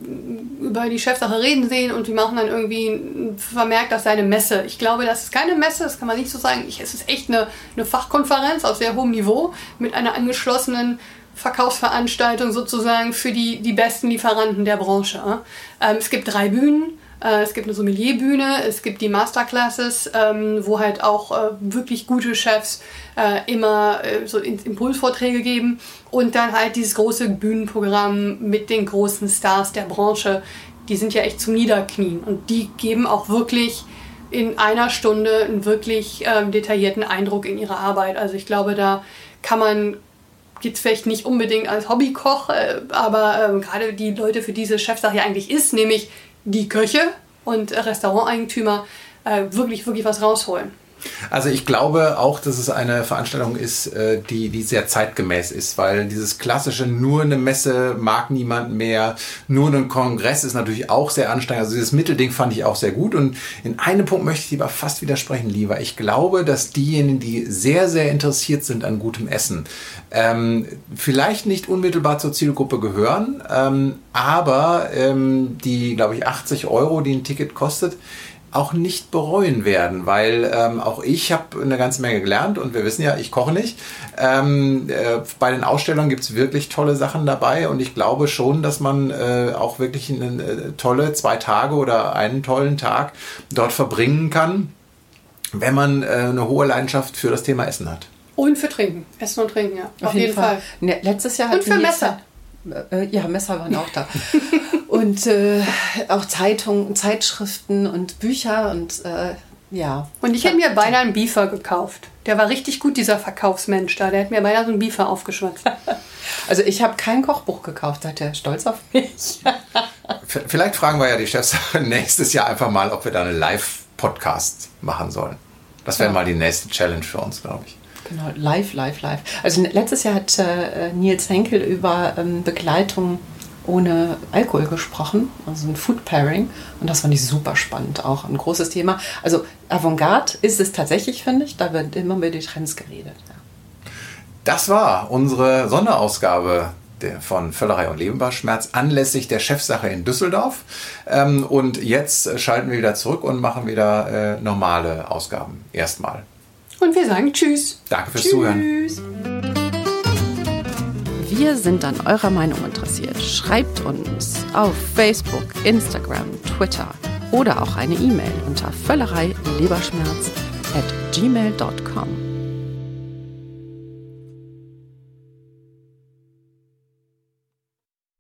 [0.61, 3.01] über die Chefsache reden sehen und die machen dann irgendwie
[3.37, 4.65] vermerkt, das sei eine Messe.
[4.67, 6.65] Ich glaube, das ist keine Messe, das kann man nicht so sagen.
[6.69, 7.47] Ich, es ist echt eine,
[7.77, 10.99] eine Fachkonferenz auf sehr hohem Niveau mit einer angeschlossenen
[11.35, 15.41] Verkaufsveranstaltung sozusagen für die, die besten Lieferanten der Branche.
[15.81, 16.99] Ähm, es gibt drei Bühnen.
[17.23, 22.07] Äh, es gibt eine Sommelierbühne, es gibt die Masterclasses, ähm, wo halt auch äh, wirklich
[22.07, 22.83] gute Chefs
[23.16, 29.73] äh, immer so Impulsvorträge geben und dann halt dieses große Bühnenprogramm mit den großen Stars
[29.73, 30.43] der Branche.
[30.89, 33.85] Die sind ja echt zum Niederknien und die geben auch wirklich
[34.31, 38.16] in einer Stunde einen wirklich ähm, detaillierten Eindruck in ihre Arbeit.
[38.16, 39.03] Also ich glaube, da
[39.43, 39.97] kann man
[40.61, 42.51] jetzt vielleicht nicht unbedingt als Hobbykoch,
[42.91, 46.09] aber ähm, gerade die Leute, für diese Chefsache ja eigentlich ist, nämlich
[46.45, 47.12] die Köche
[47.45, 48.86] und Restauranteigentümer
[49.24, 50.70] äh, wirklich, wirklich was rausholen.
[51.31, 55.79] Also ich glaube auch, dass es eine Veranstaltung ist, äh, die, die sehr zeitgemäß ist,
[55.79, 61.11] weil dieses klassische nur eine Messe mag niemand mehr, nur ein Kongress ist natürlich auch
[61.11, 61.65] sehr anstrengend.
[61.65, 64.69] Also dieses Mittelding fand ich auch sehr gut und in einem Punkt möchte ich lieber
[64.69, 65.81] fast widersprechen, lieber.
[65.81, 69.65] Ich glaube, dass diejenigen, die sehr, sehr interessiert sind an gutem Essen,
[70.11, 77.01] ähm, vielleicht nicht unmittelbar zur Zielgruppe gehören, ähm, aber ähm, die, glaube ich, 80 Euro,
[77.01, 77.97] die ein Ticket kostet,
[78.51, 82.85] auch nicht bereuen werden, weil ähm, auch ich habe eine ganze Menge gelernt und wir
[82.85, 83.79] wissen ja, ich koche nicht.
[84.17, 88.63] Ähm, äh, bei den Ausstellungen gibt es wirklich tolle Sachen dabei und ich glaube schon,
[88.63, 93.13] dass man äh, auch wirklich eine äh, tolle zwei Tage oder einen tollen Tag
[93.53, 94.73] dort verbringen kann,
[95.53, 98.07] wenn man äh, eine hohe Leidenschaft für das Thema Essen hat.
[98.35, 99.05] Und für Trinken.
[99.19, 99.85] Essen und Trinken, ja.
[100.01, 100.57] Auf, Auf jeden, jeden, Fall.
[100.57, 100.63] Fall.
[100.81, 102.21] Ne, letztes Jahr und für Messer.
[102.91, 104.07] Äh, ja, Messer waren auch da.
[104.99, 105.63] und äh,
[106.09, 109.35] auch Zeitungen, Zeitschriften und Bücher und äh,
[109.71, 110.09] ja.
[110.21, 112.09] Und ich hätte mir beinahe einen Beefer gekauft.
[112.27, 114.11] Der war richtig gut, dieser Verkaufsmensch da.
[114.11, 115.65] Der hat mir beinahe so einen Beefer aufgeschwatzt.
[116.47, 119.41] Also ich habe kein Kochbuch gekauft, seid ihr stolz auf mich?
[120.27, 124.69] Vielleicht fragen wir ja die Chefs nächstes Jahr einfach mal, ob wir da eine Live-Podcast
[124.83, 125.37] machen sollen.
[125.87, 126.13] Das wäre ja.
[126.13, 127.79] mal die nächste Challenge für uns, glaube ich.
[128.11, 129.21] Genau, live, live, live.
[129.43, 133.21] Also letztes Jahr hat äh, Nils Henkel über ähm, Begleitung
[133.69, 136.51] ohne Alkohol gesprochen, also ein Food Pairing.
[136.81, 138.99] Und das fand ich super spannend, auch ein großes Thema.
[139.23, 141.57] Also Avantgarde ist es tatsächlich, finde ich.
[141.57, 143.14] Da wird immer über die Trends geredet.
[143.29, 143.35] Ja.
[144.45, 146.71] Das war unsere Sonderausgabe
[147.21, 150.64] von Völlerei und Lebenbarschmerz anlässlich der Chefsache in Düsseldorf.
[151.07, 155.64] Ähm, und jetzt schalten wir wieder zurück und machen wieder äh, normale Ausgaben.
[155.73, 156.25] Erstmal.
[156.81, 157.81] Und wir sagen Tschüss.
[157.89, 158.31] Danke fürs tschüss.
[158.31, 159.58] Zuhören.
[161.31, 163.20] Wir sind an eurer Meinung interessiert.
[163.20, 166.89] Schreibt uns auf Facebook, Instagram, Twitter
[167.33, 169.35] oder auch eine E-Mail unter völlerei
[170.74, 172.28] at gmail.com.